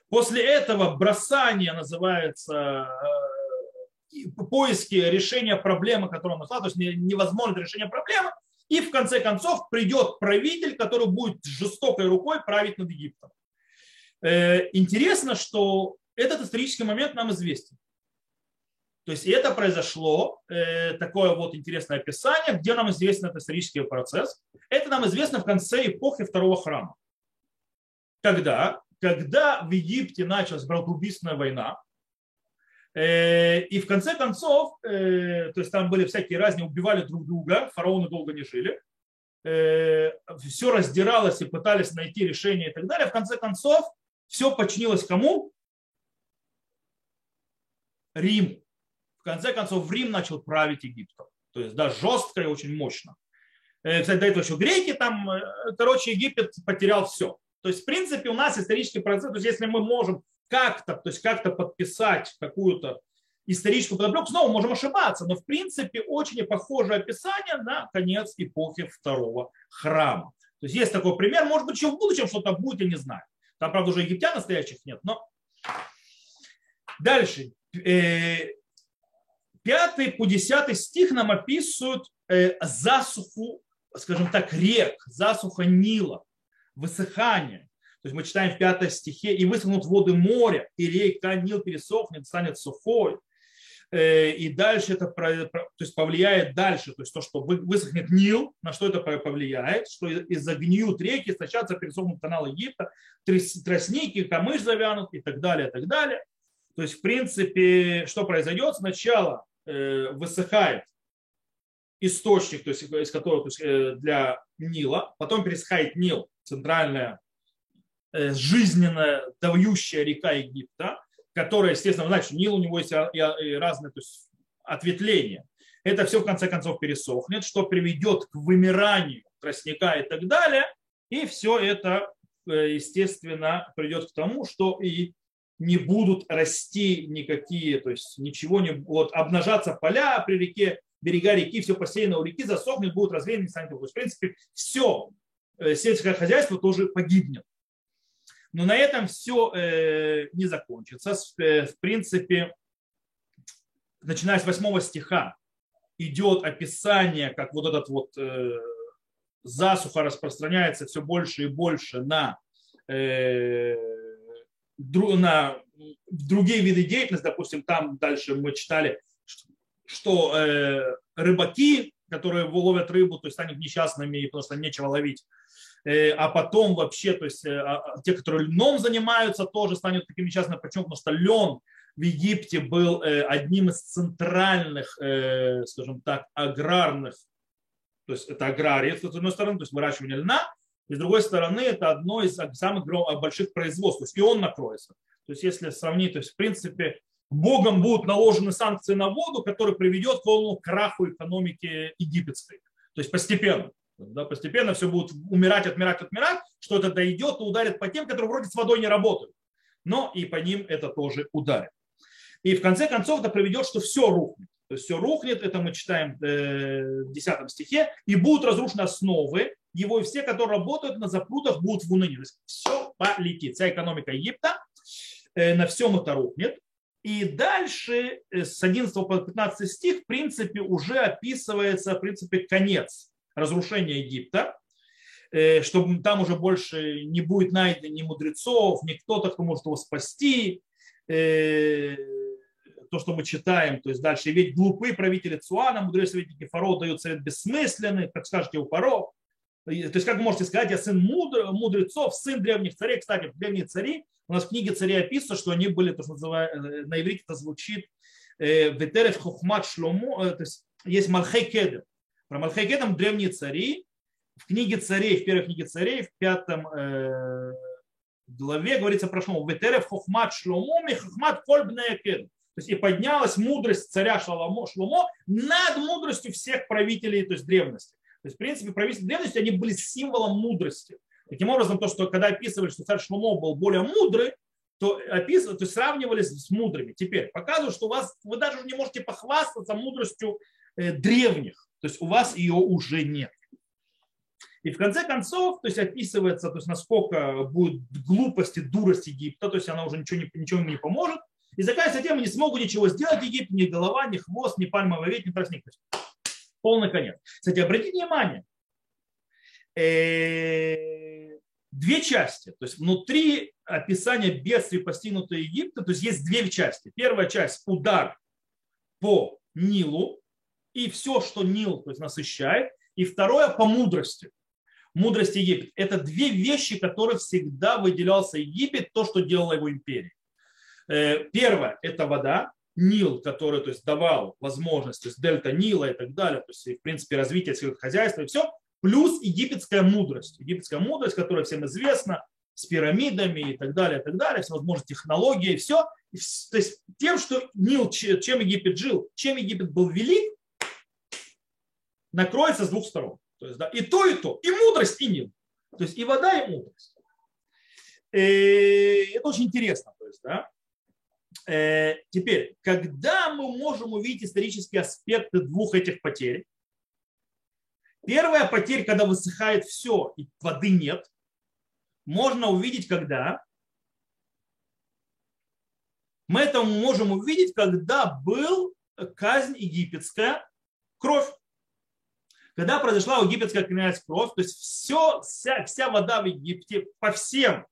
После 0.09 0.43
этого 0.43 0.95
бросание 0.95 1.71
называется 1.73 2.89
э, 4.11 4.29
поиски 4.49 4.95
решения 4.95 5.55
проблемы, 5.55 6.09
которую 6.09 6.39
нашла, 6.39 6.59
то 6.59 6.65
есть 6.65 6.77
невозможно 6.77 7.59
решение 7.59 7.87
проблемы. 7.87 8.31
И 8.69 8.81
в 8.81 8.91
конце 8.91 9.19
концов 9.19 9.69
придет 9.69 10.19
правитель, 10.19 10.75
который 10.75 11.07
будет 11.07 11.43
жестокой 11.43 12.07
рукой 12.07 12.43
править 12.43 12.77
над 12.77 12.89
Египтом. 12.89 13.31
Э, 14.21 14.67
интересно, 14.73 15.35
что 15.35 15.97
этот 16.15 16.41
исторический 16.41 16.83
момент 16.83 17.15
нам 17.15 17.31
известен. 17.31 17.77
То 19.05 19.13
есть 19.13 19.25
это 19.25 19.53
произошло, 19.55 20.41
э, 20.49 20.93
такое 20.95 21.33
вот 21.35 21.55
интересное 21.55 21.99
описание, 21.99 22.59
где 22.59 22.73
нам 22.73 22.89
известен 22.91 23.27
этот 23.27 23.37
исторический 23.37 23.81
процесс. 23.81 24.41
Это 24.69 24.89
нам 24.89 25.05
известно 25.07 25.39
в 25.39 25.45
конце 25.45 25.87
эпохи 25.87 26.25
второго 26.25 26.61
храма. 26.61 26.95
Когда? 28.21 28.81
Когда 29.01 29.63
в 29.63 29.71
Египте 29.71 30.25
началась 30.25 30.65
братоубийственная 30.65 31.35
война, 31.35 31.81
э, 32.93 33.61
и 33.61 33.79
в 33.79 33.87
конце 33.87 34.15
концов, 34.15 34.77
то 34.81 35.53
есть 35.55 35.71
там 35.71 35.89
были 35.89 36.05
всякие 36.05 36.39
разные, 36.39 36.65
убивали 36.65 37.05
друг 37.05 37.25
друга, 37.25 37.69
фараоны 37.73 38.09
долго 38.09 38.33
не 38.33 38.43
жили, 38.43 38.81
все 39.41 40.71
раздиралось 40.71 41.41
и 41.41 41.45
пытались 41.45 41.93
найти 41.93 42.27
решение 42.27 42.71
и 42.71 42.73
так 42.73 42.87
далее. 42.87 43.07
В 43.07 43.11
конце 43.11 43.37
концов, 43.37 43.85
все 44.27 44.53
подчинилось 44.55 45.05
кому? 45.05 45.53
Риму. 48.13 48.61
В 49.19 49.23
конце 49.23 49.53
концов, 49.53 49.91
Рим 49.91 50.11
начал 50.11 50.41
править 50.41 50.83
Египтом. 50.83 51.27
То 51.51 51.61
есть, 51.61 51.75
да, 51.75 51.89
жестко 51.89 52.41
и 52.41 52.45
очень 52.45 52.75
мощно. 52.75 53.15
Э, 53.83 54.01
кстати, 54.01 54.19
до 54.19 54.27
этого 54.27 54.43
еще 54.43 54.55
греки 54.55 54.93
там, 54.93 55.29
э, 55.29 55.41
короче, 55.77 56.11
Египет 56.11 56.53
потерял 56.65 57.05
все. 57.05 57.37
То 57.61 57.69
есть, 57.69 57.81
в 57.81 57.85
принципе, 57.85 58.29
у 58.29 58.33
нас 58.33 58.57
исторический 58.57 58.99
процесс, 58.99 59.29
то 59.29 59.35
есть, 59.35 59.45
если 59.45 59.65
мы 59.65 59.81
можем 59.81 60.23
как-то, 60.47 60.93
то 60.93 61.09
есть, 61.09 61.21
как-то 61.21 61.51
подписать 61.51 62.35
какую-то 62.39 62.99
историческую 63.45 63.97
подоплеку, 63.97 64.27
снова 64.27 64.51
можем 64.51 64.73
ошибаться, 64.73 65.25
но, 65.25 65.35
в 65.35 65.45
принципе, 65.45 66.01
очень 66.01 66.45
похожее 66.45 66.99
описание 66.99 67.57
на 67.57 67.89
конец 67.91 68.33
эпохи 68.37 68.87
второго 68.87 69.51
храма. 69.69 70.31
То 70.59 70.65
есть, 70.65 70.75
есть 70.75 70.91
такой 70.91 71.17
пример, 71.17 71.45
может 71.45 71.67
быть, 71.67 71.75
еще 71.75 71.91
в 71.91 71.97
будущем 71.97 72.27
что-то 72.27 72.53
будет, 72.53 72.81
я 72.81 72.87
не 72.87 72.95
знаю. 72.95 73.23
Там, 73.57 73.71
правда, 73.71 73.91
уже 73.91 74.01
египтян 74.01 74.35
настоящих 74.35 74.77
нет, 74.85 74.99
но 75.03 75.27
дальше. 76.99 77.51
Э, 77.75 78.47
пятый 79.63 80.11
по 80.11 80.25
десятый 80.25 80.75
стих 80.75 81.11
нам 81.11 81.31
описывают 81.31 82.07
э, 82.29 82.57
засуху, 82.61 83.61
скажем 83.95 84.31
так, 84.31 84.53
рек, 84.53 84.95
засуха 85.07 85.63
Нила, 85.63 86.23
высыхание. 86.79 87.67
То 88.01 88.07
есть 88.07 88.15
мы 88.15 88.23
читаем 88.23 88.55
в 88.55 88.57
пятой 88.57 88.89
стихе, 88.89 89.35
и 89.35 89.45
высохнут 89.45 89.85
воды 89.85 90.13
моря, 90.13 90.69
и 90.77 90.87
река 90.87 91.35
Нил 91.35 91.59
пересохнет, 91.59 92.25
станет 92.25 92.57
сухой. 92.57 93.17
Э, 93.91 94.31
и 94.31 94.53
дальше 94.53 94.93
это 94.93 95.07
то 95.07 95.59
есть 95.79 95.95
повлияет 95.95 96.55
дальше, 96.55 96.93
то 96.93 97.01
есть 97.01 97.13
то, 97.13 97.21
что 97.21 97.41
высохнет 97.41 98.09
Нил, 98.09 98.53
на 98.61 98.71
что 98.71 98.87
это 98.87 98.99
повлияет, 99.01 99.89
что 99.89 100.07
из-за 100.07 100.55
гниют 100.55 101.01
реки 101.01 101.31
истощатся, 101.31 101.75
пересохнут 101.75 102.21
канал 102.21 102.45
Египта, 102.45 102.91
тростники, 103.25 104.23
камыш 104.23 104.61
завянут 104.61 105.13
и 105.13 105.21
так 105.21 105.39
далее, 105.41 105.67
и 105.67 105.71
так 105.71 105.87
далее. 105.87 106.23
То 106.75 106.83
есть, 106.83 106.99
в 106.99 107.01
принципе, 107.01 108.05
что 108.05 108.25
произойдет? 108.25 108.75
Сначала 108.75 109.43
э, 109.65 110.11
высыхает 110.11 110.83
источник, 112.01 112.63
то 112.63 112.69
есть, 112.69 112.83
из 112.83 113.11
которого 113.11 113.43
то 113.43 113.47
есть, 113.47 113.61
э, 113.61 113.95
для 113.97 114.41
Нила, 114.57 115.15
потом 115.17 115.43
пересыхает 115.43 115.95
Нил, 115.95 116.29
центральная 116.43 117.19
жизненная 118.11 119.21
давющая 119.39 120.03
река 120.03 120.31
Египта, 120.31 120.99
которая, 121.33 121.71
естественно, 121.71 122.21
что 122.23 122.35
Нил 122.35 122.55
у 122.55 122.59
него 122.59 122.79
есть 122.79 122.91
и 122.91 123.53
разные 123.53 123.91
то 123.91 123.99
есть, 123.99 124.29
ответвления. 124.63 125.45
Это 125.83 126.05
все 126.05 126.19
в 126.19 126.25
конце 126.25 126.47
концов 126.47 126.79
пересохнет, 126.79 127.43
что 127.43 127.63
приведет 127.63 128.25
к 128.25 128.35
вымиранию 128.35 129.23
тростника 129.39 129.93
и 129.93 130.07
так 130.07 130.27
далее. 130.27 130.65
И 131.09 131.25
все 131.25 131.57
это, 131.59 132.11
э, 132.47 132.73
естественно, 132.73 133.71
придет 133.75 134.09
к 134.09 134.13
тому, 134.13 134.45
что 134.45 134.79
и 134.81 135.13
не 135.57 135.77
будут 135.77 136.25
расти 136.29 137.07
никакие, 137.07 137.79
то 137.79 137.89
есть 137.89 138.17
ничего 138.17 138.61
не 138.61 138.71
вот 138.71 139.11
обнажаться 139.13 139.73
поля 139.73 140.19
при 140.25 140.37
реке, 140.37 140.79
берега 141.01 141.35
реки, 141.35 141.61
все 141.61 141.75
посеяно 141.75 142.17
у 142.19 142.23
реки 142.23 142.43
засохнет, 142.43 142.93
будут 142.93 143.13
развеяны, 143.13 143.43
не 143.43 143.49
станет. 143.49 143.71
В 143.71 143.93
принципе, 143.93 144.35
все 144.53 145.09
э, 145.57 145.75
сельское 145.75 146.13
хозяйство 146.13 146.59
тоже 146.59 146.87
погибнет. 146.87 147.43
Но 148.51 148.65
на 148.65 148.75
этом 148.75 149.07
все 149.07 149.51
э, 149.53 150.29
не 150.33 150.45
закончится. 150.45 151.15
Э, 151.39 151.67
в 151.67 151.79
принципе, 151.79 152.53
начиная 154.01 154.39
с 154.39 154.45
восьмого 154.45 154.81
стиха 154.81 155.35
идет 155.97 156.43
описание, 156.43 157.29
как 157.33 157.53
вот 157.53 157.67
этот 157.67 157.89
вот 157.89 158.15
засуха 159.43 160.03
распространяется 160.03 160.85
все 160.85 161.01
больше 161.01 161.43
и 161.43 161.47
больше 161.47 162.01
на, 162.01 162.39
на 164.77 165.61
другие 166.09 166.61
виды 166.61 166.85
деятельности. 166.85 167.25
Допустим, 167.25 167.63
там 167.63 167.97
дальше 167.97 168.35
мы 168.35 168.53
читали, 168.53 169.01
что 169.89 170.95
рыбаки, 171.15 171.93
которые 172.09 172.45
ловят 172.45 172.91
рыбу, 172.91 173.19
то 173.19 173.27
есть 173.27 173.35
станут 173.35 173.57
несчастными, 173.57 174.25
потому 174.25 174.43
что 174.43 174.55
нечего 174.55 174.87
ловить, 174.87 175.23
Э, 175.85 176.11
а 176.11 176.29
потом 176.29 176.75
вообще, 176.75 177.13
то 177.13 177.25
есть 177.25 177.45
э, 177.45 177.57
а, 177.57 177.77
а, 177.77 178.01
те, 178.01 178.13
которые 178.13 178.47
льном 178.47 178.79
занимаются, 178.79 179.45
тоже 179.45 179.75
станут 179.75 180.07
такими 180.07 180.25
несчастными. 180.25 180.59
Почему? 180.59 180.85
Потому 180.85 180.97
что 180.97 181.11
лен 181.11 181.59
в 181.95 182.01
Египте 182.01 182.59
был 182.59 183.01
э, 183.01 183.21
одним 183.23 183.69
из 183.69 183.81
центральных, 183.81 184.97
скажем 185.67 186.01
так, 186.01 186.25
аграрных, 186.33 187.15
то 188.05 188.13
есть 188.13 188.29
это 188.29 188.47
агрария, 188.47 188.95
с 188.95 189.03
одной 189.03 189.31
стороны, 189.31 189.59
то 189.59 189.63
есть 189.63 189.73
выращивание 189.73 190.17
льна, 190.17 190.51
и 190.87 190.95
с 190.95 190.97
другой 190.97 191.21
стороны, 191.21 191.59
это 191.59 191.91
одно 191.91 192.23
из 192.23 192.35
самых 192.53 192.85
больших 192.85 193.53
производств, 193.53 193.99
то 193.99 194.05
есть 194.05 194.17
и 194.17 194.21
он 194.21 194.41
накроется. 194.41 194.93
То 195.27 195.33
есть 195.33 195.43
если 195.43 195.69
сравнить, 195.69 196.13
то 196.13 196.19
есть 196.19 196.31
в 196.31 196.35
принципе 196.35 196.99
Богом 197.29 197.81
будут 197.81 198.07
наложены 198.07 198.51
санкции 198.51 198.95
на 198.95 199.09
воду, 199.09 199.43
которые 199.43 199.75
приведет 199.75 200.19
к 200.19 200.23
полному 200.23 200.57
краху 200.57 201.09
экономики 201.09 201.93
египетской. 201.97 202.59
То 202.95 203.01
есть 203.01 203.11
постепенно. 203.11 203.71
Да, 203.97 204.23
постепенно 204.23 204.73
все 204.73 204.89
будет 204.89 205.11
умирать, 205.29 205.67
отмирать, 205.67 206.01
отмирать, 206.01 206.39
что 206.59 206.77
это 206.77 206.89
дойдет 206.89 207.35
и 207.39 207.43
ударит 207.43 207.79
по 207.79 207.89
тем, 207.89 208.07
которые 208.07 208.29
вроде 208.29 208.49
с 208.49 208.55
водой 208.55 208.79
не 208.79 208.87
работают. 208.87 209.33
Но 209.83 210.11
и 210.15 210.25
по 210.25 210.37
ним 210.37 210.65
это 210.69 210.87
тоже 210.87 211.27
ударит. 211.33 211.71
И 212.43 212.55
в 212.55 212.61
конце 212.61 212.87
концов 212.87 213.19
это 213.19 213.29
приведет, 213.29 213.65
что 213.65 213.81
все 213.81 214.09
рухнет. 214.09 214.47
То 214.69 214.75
есть 214.75 214.85
все 214.85 214.97
рухнет, 214.97 215.43
это 215.43 215.59
мы 215.59 215.73
читаем 215.73 216.15
э, 216.23 217.03
в 217.03 217.11
10 217.11 217.51
стихе, 217.51 217.91
и 218.05 218.15
будут 218.15 218.45
разрушены 218.45 218.81
основы 218.81 219.55
его, 219.73 219.99
и 219.99 220.03
все, 220.03 220.21
которые 220.21 220.59
работают 220.59 220.99
на 220.99 221.07
запрутах, 221.07 221.61
будут 221.61 221.83
в 221.83 221.91
унынии. 221.91 222.15
То 222.15 222.21
есть 222.21 222.39
все 222.45 222.93
полетит. 222.97 223.55
Вся 223.55 223.69
экономика 223.69 224.11
Египта 224.11 224.63
э, 225.35 225.55
на 225.55 225.65
всем 225.65 225.99
это 225.99 226.13
рухнет. 226.13 226.59
И 227.03 227.25
дальше 227.25 228.21
э, 228.29 228.43
с 228.43 228.61
11 228.63 228.93
по 228.93 229.17
15 229.17 229.71
стих, 229.71 230.01
в 230.01 230.05
принципе, 230.05 230.61
уже 230.61 230.99
описывается, 230.99 231.95
в 231.95 231.99
принципе, 231.99 232.39
конец 232.39 233.11
разрушения 233.35 234.01
Египта, 234.01 234.57
чтобы 235.61 236.01
там 236.01 236.21
уже 236.21 236.35
больше 236.35 237.05
не 237.05 237.21
будет 237.21 237.53
найдено 237.53 237.87
ни 237.87 238.01
мудрецов, 238.01 238.83
ни 238.83 238.93
кто-то, 238.93 239.29
кто 239.29 239.43
может 239.43 239.65
его 239.65 239.75
спасти, 239.77 240.61
то, 242.89 242.99
что 242.99 243.15
мы 243.15 243.23
читаем, 243.23 243.81
то 243.81 243.89
есть 243.89 244.01
дальше, 244.01 244.31
ведь 244.31 244.55
глупые 244.55 244.93
правители 244.93 245.37
Цуана, 245.37 245.81
мудрые 245.81 246.07
советники 246.07 246.47
Фаро 246.47 246.77
дают 246.77 247.01
совет 247.01 247.21
бессмысленный, 247.23 248.09
как 248.11 248.25
скажете 248.25 248.57
у 248.57 248.67
Фаро. 248.67 249.11
То 249.69 249.75
есть, 249.75 250.05
как 250.05 250.17
вы 250.17 250.23
можете 250.23 250.45
сказать, 250.45 250.71
я 250.71 250.77
сын 250.77 250.97
мудр, 250.97 251.51
мудрецов, 251.51 252.15
сын 252.15 252.41
древних 252.41 252.75
царей. 252.75 252.99
Кстати, 252.99 253.31
древние 253.35 253.65
цари, 253.65 254.03
у 254.27 254.33
нас 254.33 254.45
в 254.45 254.49
книге 254.49 254.73
царей 254.73 254.99
описано, 254.99 255.37
что 255.37 255.51
они 255.51 255.67
были, 255.67 255.91
то, 255.91 256.03
что 256.03 256.13
называют, 256.13 256.53
э, 256.53 256.85
на 256.85 256.99
иврите 257.01 257.23
это 257.27 257.35
звучит, 257.35 257.85
э, 258.39 258.69
Ветерев 258.69 259.17
Хохмат 259.17 259.65
Шлому, 259.65 260.23
э, 260.23 260.31
то 260.31 260.41
есть 260.41 260.65
есть 260.85 261.09
Малхей 261.09 261.45
Кедем. 261.45 261.83
Про 262.27 262.39
Малхей 262.39 262.67
Кедем 262.67 262.95
древние 262.95 263.29
цари, 263.29 263.85
в 264.37 264.47
книге 264.47 264.77
царей, 264.77 265.17
в 265.17 265.25
первой 265.25 265.45
книге 265.45 265.65
царей, 265.65 266.03
в 266.03 266.09
пятом 266.17 266.63
главе 268.27 268.77
говорится 268.77 269.07
про 269.07 269.21
Шлому. 269.21 269.47
Ветерев 269.47 269.87
Хохмат 269.87 270.33
Шлому, 270.33 270.81
Михахмат 270.87 271.43
Кольбная 271.45 271.97
Кедем. 271.97 272.27
То 272.27 272.61
есть 272.61 272.69
и 272.69 272.75
поднялась 272.75 273.37
мудрость 273.37 273.91
царя 273.91 274.19
Шломо, 274.19 274.67
Шломо 274.67 275.07
над 275.27 275.77
мудростью 275.77 276.33
всех 276.33 276.67
правителей 276.67 277.23
то 277.23 277.33
есть 277.33 277.45
древности. 277.45 277.95
То 278.21 278.27
есть, 278.27 278.35
в 278.35 278.37
принципе, 278.37 278.71
правители 278.71 279.05
древности, 279.05 279.37
они 279.37 279.51
были 279.51 279.73
символом 279.73 280.39
мудрости. 280.39 280.97
Таким 281.29 281.49
образом, 281.49 281.77
то, 281.77 281.87
что 281.87 282.07
когда 282.07 282.27
описывали, 282.27 282.69
что 282.69 282.83
царь 282.83 282.99
Шломо 282.99 283.39
был 283.39 283.55
более 283.55 283.83
мудрый, 283.83 284.33
то, 284.79 284.99
описывали, 285.09 285.57
то 285.57 285.63
есть 285.63 285.73
сравнивались 285.73 286.29
с 286.29 286.49
мудрыми. 286.49 286.93
Теперь 286.93 287.27
показывают, 287.27 287.75
что 287.75 287.85
у 287.85 287.89
вас, 287.89 288.15
вы 288.23 288.37
даже 288.37 288.63
не 288.63 288.73
можете 288.73 289.01
похвастаться 289.01 289.73
мудростью 289.73 290.39
э, 290.75 290.93
древних. 290.93 291.67
То 291.81 291.87
есть 291.87 292.01
у 292.01 292.07
вас 292.07 292.35
ее 292.35 292.53
уже 292.53 293.03
нет. 293.03 293.31
И 294.63 294.71
в 294.71 294.77
конце 294.77 295.05
концов, 295.05 295.61
то 295.61 295.67
есть 295.67 295.77
описывается, 295.77 296.49
то 296.49 296.55
есть 296.55 296.67
насколько 296.67 297.43
будет 297.43 297.81
глупости, 298.05 298.59
дурость 298.59 299.07
Египта, 299.07 299.49
то 299.49 299.55
есть 299.55 299.69
она 299.69 299.85
уже 299.85 299.97
ничего, 299.97 300.21
не, 300.21 300.29
ничего 300.33 300.59
ему 300.59 300.69
не 300.69 300.77
поможет. 300.77 301.19
И 301.55 301.63
заканчивается 301.63 302.03
тем, 302.03 302.17
не 302.17 302.27
смогут 302.27 302.61
ничего 302.61 302.89
сделать 302.89 303.23
Египет, 303.23 303.51
ни 303.51 303.65
голова, 303.65 304.07
ни 304.07 304.17
хвост, 304.17 304.57
ни 304.57 304.65
пальмовый 304.65 305.09
ветвь, 305.09 305.25
ни 305.25 305.31
тростник. 305.31 305.63
То 305.63 305.69
есть 305.69 305.98
полный 306.61 306.91
конец. 306.91 307.17
Кстати, 307.23 307.59
обратите 307.59 307.91
внимание, 307.91 308.43
э, 309.75 311.37
две 311.71 312.01
части. 312.01 312.51
То 312.51 312.65
есть 312.65 312.77
внутри 312.77 313.53
описания 313.65 314.31
бедствий, 314.31 314.79
постигнутого 314.79 315.37
Египта, 315.37 315.83
то 315.83 315.91
есть 315.91 316.03
есть 316.03 316.25
две 316.25 316.49
части. 316.49 316.91
Первая 316.95 317.27
часть– 317.29 317.63
удар 317.65 318.17
по 318.99 319.39
Нилу 319.55 320.21
и 320.73 320.89
все, 320.89 321.21
что 321.21 321.43
Нил 321.43 321.81
то 321.81 321.91
есть, 321.91 322.01
насыщает. 322.01 322.71
И 322.95 323.05
второе– 323.05 323.49
по 323.57 323.65
мудрости. 323.65 324.29
Мудрость 324.93 325.35
Египет. 325.35 325.71
Это 325.75 325.99
две 325.99 326.29
вещи, 326.29 326.79
которые 326.79 327.19
всегда 327.19 327.77
выделялся 327.77 328.37
Египет, 328.37 328.91
то, 328.91 329.05
что 329.05 329.21
делала 329.21 329.53
его 329.53 329.69
империя. 329.69 330.11
Э, 330.89 331.25
первое– 331.31 331.77
это 331.81 332.07
вода, 332.07 332.51
Нил, 332.79 333.19
который 333.21 333.61
то 333.61 333.69
есть, 333.69 333.83
давал 333.83 334.35
возможность, 334.39 335.01
то 335.03 335.09
есть 335.09 335.21
дельта 335.21 335.51
Нила 335.51 335.91
и 335.91 335.93
так 335.93 336.13
далее, 336.13 336.39
то 336.39 336.49
есть, 336.49 336.65
в 336.65 336.81
принципе, 336.81 337.17
развитие 337.17 337.53
сельскохозяйства 337.53 338.21
и 338.21 338.25
все, 338.25 338.51
плюс 338.81 339.21
египетская 339.21 339.81
мудрость. 339.81 340.39
Египетская 340.39 340.79
мудрость, 340.79 341.15
которая 341.15 341.43
всем 341.43 341.65
известна, 341.65 342.25
с 342.53 342.65
пирамидами 342.65 343.53
и 343.53 343.57
так 343.57 343.73
далее, 343.73 343.99
и 343.99 344.03
так 344.03 344.17
далее, 344.17 344.43
всевозможные 344.43 344.85
технологии, 344.85 345.55
все. 345.55 345.83
То 346.51 346.57
есть 346.57 346.81
тем, 346.97 347.17
что 347.17 347.49
Нил, 347.53 347.89
чем 347.89 348.39
Египет 348.39 348.77
жил, 348.77 349.09
чем 349.15 349.37
Египет 349.37 349.71
был 349.71 349.89
велик, 349.89 350.33
накроется 352.11 352.65
с 352.65 352.69
двух 352.69 352.85
сторон. 352.85 353.17
То 353.39 353.47
есть, 353.47 353.59
да, 353.59 353.67
и 353.67 353.81
то, 353.81 354.05
и 354.05 354.15
то, 354.15 354.39
и 354.41 354.51
мудрость, 354.51 355.01
и 355.01 355.07
Нил. 355.07 355.31
То 355.77 355.83
есть 355.83 355.97
и 355.97 356.03
вода, 356.03 356.39
и 356.39 356.51
мудрость. 356.51 356.95
И 358.11 358.17
э, 358.17 359.15
это 359.15 359.27
очень 359.27 359.45
интересно. 359.45 359.93
То 359.99 360.07
есть, 360.07 360.19
да. 360.23 360.49
Э, 361.47 361.95
теперь, 362.09 362.55
когда 362.61 363.33
мы 363.33 363.57
можем 363.57 363.93
увидеть 363.93 364.29
исторические 364.29 364.81
аспекты 364.81 365.41
двух 365.41 365.75
этих 365.75 366.01
потерь? 366.01 366.45
Первая 368.05 368.47
потеря, 368.47 368.83
когда 368.83 369.05
высыхает 369.05 369.65
все 369.65 370.13
и 370.17 370.27
воды 370.41 370.69
нет, 370.69 371.05
можно 372.05 372.47
увидеть, 372.47 372.87
когда 372.87 373.43
мы 376.27 376.41
это 376.41 376.63
можем 376.63 377.11
увидеть, 377.11 377.53
когда 377.53 378.05
был 378.05 378.73
казнь 379.15 379.55
египетская, 379.57 380.47
кровь. 380.99 381.27
Когда 382.55 382.79
произошла 382.79 383.19
египетская 383.19 383.63
князь 383.63 384.03
кровь, 384.03 384.31
то 384.35 384.41
есть 384.41 384.57
все, 384.57 385.21
вся, 385.21 385.65
вся 385.65 385.89
вода 385.89 386.21
в 386.21 386.25
Египте 386.25 386.87
по 386.99 387.11
всем 387.11 387.65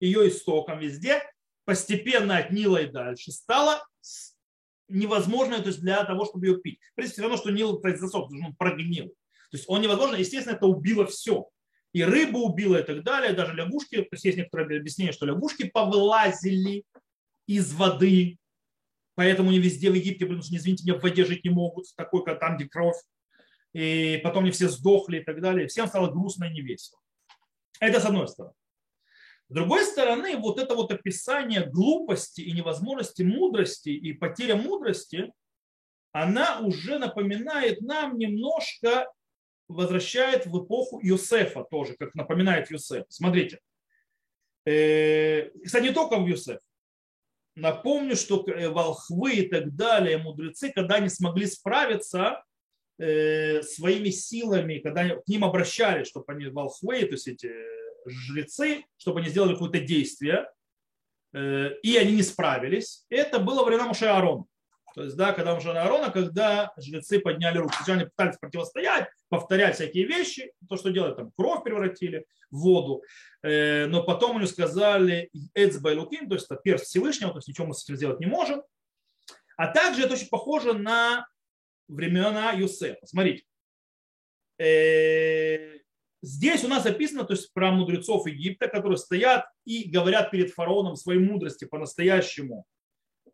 ее 0.00 0.28
истокам 0.28 0.78
везде 0.78 1.22
постепенно 1.70 2.36
от 2.36 2.50
Нила 2.50 2.78
и 2.78 2.90
дальше 2.90 3.30
стало 3.30 3.80
невозможно 4.88 5.60
то 5.60 5.68
есть 5.68 5.80
для 5.80 6.04
того, 6.04 6.24
чтобы 6.24 6.46
ее 6.46 6.60
пить. 6.60 6.80
В 6.90 6.96
принципе, 6.96 7.14
все 7.14 7.22
равно, 7.22 7.36
что 7.36 7.50
Нил 7.52 7.80
засох, 7.80 8.24
потому 8.24 8.40
что 8.40 8.48
он 8.48 8.56
прогнил. 8.56 9.06
То 9.06 9.56
есть 9.56 9.66
он 9.68 9.80
невозможно, 9.80 10.16
естественно, 10.16 10.56
это 10.56 10.66
убило 10.66 11.06
все. 11.06 11.48
И 11.92 12.02
рыбу 12.02 12.40
убило 12.40 12.74
и 12.74 12.82
так 12.82 13.04
далее, 13.04 13.34
даже 13.34 13.54
лягушки, 13.54 14.02
то 14.02 14.08
есть 14.10 14.24
есть 14.24 14.36
некоторые 14.36 14.80
объяснения, 14.80 15.12
что 15.12 15.26
лягушки 15.26 15.68
повылазили 15.68 16.82
из 17.46 17.72
воды, 17.72 18.38
поэтому 19.14 19.52
не 19.52 19.60
везде 19.60 19.92
в 19.92 19.94
Египте, 19.94 20.26
потому 20.26 20.42
что, 20.42 20.56
извините 20.56 20.82
меня, 20.82 20.98
в 20.98 21.02
воде 21.04 21.24
жить 21.24 21.44
не 21.44 21.50
могут, 21.50 21.86
такой, 21.96 22.24
как 22.24 22.40
там, 22.40 22.56
где 22.56 22.68
кровь. 22.68 23.00
И 23.74 24.20
потом 24.24 24.42
они 24.42 24.50
все 24.50 24.68
сдохли 24.68 25.18
и 25.20 25.22
так 25.22 25.40
далее. 25.40 25.68
Всем 25.68 25.86
стало 25.86 26.10
грустно 26.10 26.46
и 26.46 26.52
невесело. 26.52 26.98
Это 27.78 28.00
с 28.00 28.04
одной 28.04 28.26
стороны. 28.26 28.54
С 29.50 29.52
другой 29.52 29.84
стороны, 29.84 30.36
вот 30.36 30.60
это 30.60 30.76
вот 30.76 30.92
описание 30.92 31.66
глупости 31.66 32.40
и 32.40 32.52
невозможности 32.52 33.22
мудрости 33.22 33.88
и 33.88 34.12
потеря 34.12 34.54
мудрости, 34.54 35.32
она 36.12 36.60
уже 36.60 37.00
напоминает 37.00 37.80
нам 37.80 38.16
немножко, 38.16 39.12
возвращает 39.66 40.46
в 40.46 40.64
эпоху 40.64 41.00
Юсефа 41.02 41.64
тоже, 41.64 41.96
как 41.98 42.14
напоминает 42.14 42.70
Юсеф. 42.70 43.06
Смотрите. 43.08 43.58
Э, 44.66 45.50
кстати, 45.64 45.82
не 45.82 45.92
только 45.92 46.16
в 46.20 46.28
Юсеф. 46.28 46.60
Напомню, 47.56 48.14
что 48.14 48.44
э, 48.46 48.68
волхвы 48.68 49.32
и 49.34 49.48
так 49.48 49.74
далее, 49.74 50.18
мудрецы, 50.18 50.70
когда 50.70 50.94
они 50.94 51.08
смогли 51.08 51.46
справиться 51.46 52.44
э, 52.98 53.62
своими 53.62 54.10
силами, 54.10 54.78
когда 54.78 55.16
к 55.16 55.26
ним 55.26 55.44
обращались, 55.44 56.06
чтобы 56.06 56.26
они 56.28 56.46
волхвы, 56.46 57.00
то 57.00 57.14
есть 57.14 57.26
эти 57.26 57.79
жрецы, 58.06 58.84
чтобы 58.96 59.20
они 59.20 59.28
сделали 59.28 59.52
какое-то 59.52 59.80
действие, 59.80 60.48
э, 61.32 61.70
и 61.82 61.96
они 61.96 62.12
не 62.12 62.22
справились. 62.22 63.04
Это 63.08 63.38
было 63.38 63.64
время 63.64 63.84
Муше 63.84 64.06
Аарона. 64.06 64.44
То 64.94 65.04
есть, 65.04 65.16
да, 65.16 65.32
когда 65.32 65.54
Муше 65.54 65.68
Аарона, 65.68 66.10
когда 66.10 66.72
жрецы 66.76 67.20
подняли 67.20 67.58
руки. 67.58 67.76
Они 67.86 68.04
пытались 68.04 68.38
противостоять, 68.38 69.08
повторять 69.28 69.76
всякие 69.76 70.06
вещи, 70.06 70.52
то, 70.68 70.76
что 70.76 70.90
делают, 70.90 71.16
там 71.16 71.32
кровь 71.36 71.62
превратили 71.62 72.26
в 72.50 72.58
воду, 72.58 73.02
э, 73.42 73.86
но 73.86 74.02
потом 74.02 74.38
они 74.38 74.46
сказали 74.46 75.30
Эцбайлукин, 75.54 76.28
то 76.28 76.34
есть 76.34 76.46
это 76.50 76.56
перст 76.56 76.86
Всевышнего, 76.86 77.30
то 77.30 77.38
есть 77.38 77.48
ничего 77.48 77.68
мы 77.68 77.74
с 77.74 77.84
этим 77.84 77.96
сделать 77.96 78.20
не 78.20 78.26
можем. 78.26 78.62
А 79.56 79.68
также 79.68 80.02
это 80.02 80.14
очень 80.14 80.28
похоже 80.28 80.72
на 80.72 81.28
времена 81.86 82.52
Юсефа. 82.52 83.06
Смотрите, 83.06 83.44
э, 84.58 85.79
Здесь 86.22 86.64
у 86.64 86.68
нас 86.68 86.84
описано 86.84 87.24
то 87.24 87.32
есть, 87.32 87.52
про 87.52 87.70
мудрецов 87.72 88.26
Египта, 88.26 88.68
которые 88.68 88.98
стоят 88.98 89.46
и 89.64 89.88
говорят 89.88 90.30
перед 90.30 90.50
фараоном 90.50 90.96
своей 90.96 91.20
мудрости 91.20 91.64
по-настоящему. 91.64 92.66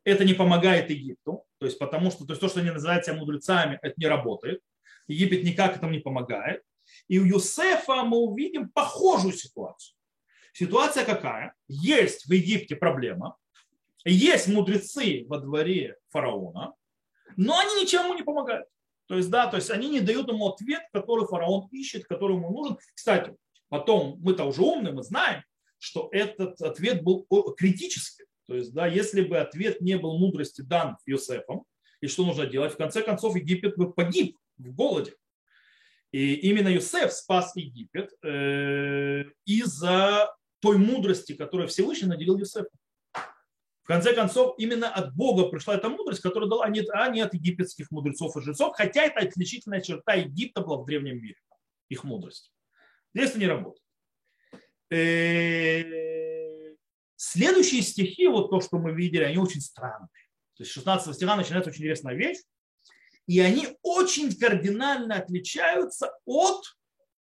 Это 0.05 0.25
не 0.25 0.35
помогает 0.35 0.90
Египту, 0.90 1.44
то 1.59 1.66
есть 1.66 1.79
потому 1.79 2.11
что 2.11 2.25
то, 2.25 2.33
есть, 2.33 2.40
то, 2.40 2.49
что 2.49 2.61
они 2.61 2.70
называют 2.70 3.05
себя 3.05 3.16
мудрецами, 3.16 3.79
это 3.83 3.94
не 3.96 4.07
работает. 4.07 4.61
Египет 5.09 5.42
никак 5.42 5.77
этому 5.77 5.92
не 5.92 5.99
помогает. 5.99 6.62
И 7.09 7.18
у 7.18 7.25
Юсефа 7.25 8.05
мы 8.05 8.18
увидим 8.18 8.68
похожую 8.68 9.33
ситуацию. 9.33 9.96
Ситуация 10.53 11.05
какая? 11.05 11.55
Есть 11.66 12.27
в 12.27 12.33
Египте 12.33 12.77
проблема, 12.77 13.37
есть 14.05 14.46
мудрецы 14.46 15.25
во 15.29 15.38
дворе 15.38 15.96
фараона, 16.11 16.75
но 17.37 17.59
они 17.59 17.83
ничему 17.83 18.14
не 18.14 18.22
помогают. 18.22 18.68
То 19.06 19.16
есть, 19.16 19.30
да, 19.30 19.46
то 19.46 19.56
есть 19.56 19.70
они 19.70 19.88
не 19.88 20.00
дают 20.00 20.28
ему 20.28 20.48
ответ, 20.48 20.82
который 20.92 21.26
фараон 21.26 21.68
ищет, 21.70 22.06
который 22.06 22.36
ему 22.36 22.50
нужен. 22.50 22.78
Кстати, 22.94 23.34
потом 23.68 24.18
мы-то 24.20 24.44
уже 24.44 24.62
умные, 24.62 24.92
мы 24.92 25.02
знаем, 25.02 25.42
что 25.78 26.08
этот 26.12 26.60
ответ 26.60 27.02
был 27.02 27.26
критический. 27.56 28.24
То 28.46 28.54
есть, 28.54 28.72
да, 28.72 28.86
если 28.86 29.22
бы 29.22 29.38
ответ 29.38 29.80
не 29.80 29.98
был 29.98 30.18
мудрости 30.18 30.62
дан 30.62 30.96
Йосефом, 31.06 31.64
И 32.00 32.08
что 32.08 32.24
нужно 32.24 32.46
делать? 32.46 32.74
В 32.74 32.76
конце 32.76 33.02
концов, 33.02 33.36
Египет 33.36 33.76
бы 33.76 33.92
погиб 33.92 34.36
в 34.58 34.74
голоде. 34.74 35.14
И 36.12 36.34
именно 36.34 36.68
Юсеф 36.68 37.12
спас 37.12 37.56
Египет 37.56 38.10
э, 38.22 39.24
из-за 39.44 40.34
той 40.60 40.78
мудрости, 40.78 41.34
которую 41.34 41.68
Всевышний 41.68 42.08
наделил 42.08 42.38
Юсефа. 42.38 42.68
В 43.87 43.88
конце 43.88 44.14
концов, 44.14 44.57
именно 44.59 44.92
от 44.92 45.14
Бога 45.14 45.49
пришла 45.49 45.77
эта 45.77 45.88
мудрость, 45.88 46.20
которую 46.20 46.51
дала, 46.51 46.64
а 46.64 46.70
не, 46.70 47.20
от 47.20 47.35
египетских 47.35 47.92
мудрецов 47.92 48.37
и 48.37 48.40
жрецов, 48.40 48.75
хотя 48.75 49.05
это 49.05 49.20
отличительная 49.20 49.81
черта 49.81 50.14
Египта 50.14 50.61
была 50.61 50.79
в 50.79 50.87
древнем 50.87 51.22
мире, 51.22 51.37
их 51.88 52.03
мудрость. 52.03 52.53
Здесь 53.14 53.31
это 53.31 53.38
не 53.38 53.46
работает. 53.46 53.83
Э, 54.90 56.75
следующие 57.14 57.83
стихи, 57.83 58.27
вот 58.27 58.51
то, 58.51 58.61
что 58.61 58.79
мы 58.79 58.92
видели, 58.92 59.22
они 59.22 59.38
очень 59.38 59.61
странные. 59.61 60.09
То 60.57 60.64
есть 60.64 60.72
16 60.72 61.14
стиха 61.14 61.37
начинается 61.37 61.70
очень 61.70 61.83
интересная 61.83 62.14
вещь 62.14 62.38
и 63.27 63.40
они 63.40 63.68
очень 63.83 64.35
кардинально 64.37 65.16
отличаются 65.16 66.12
от 66.25 66.77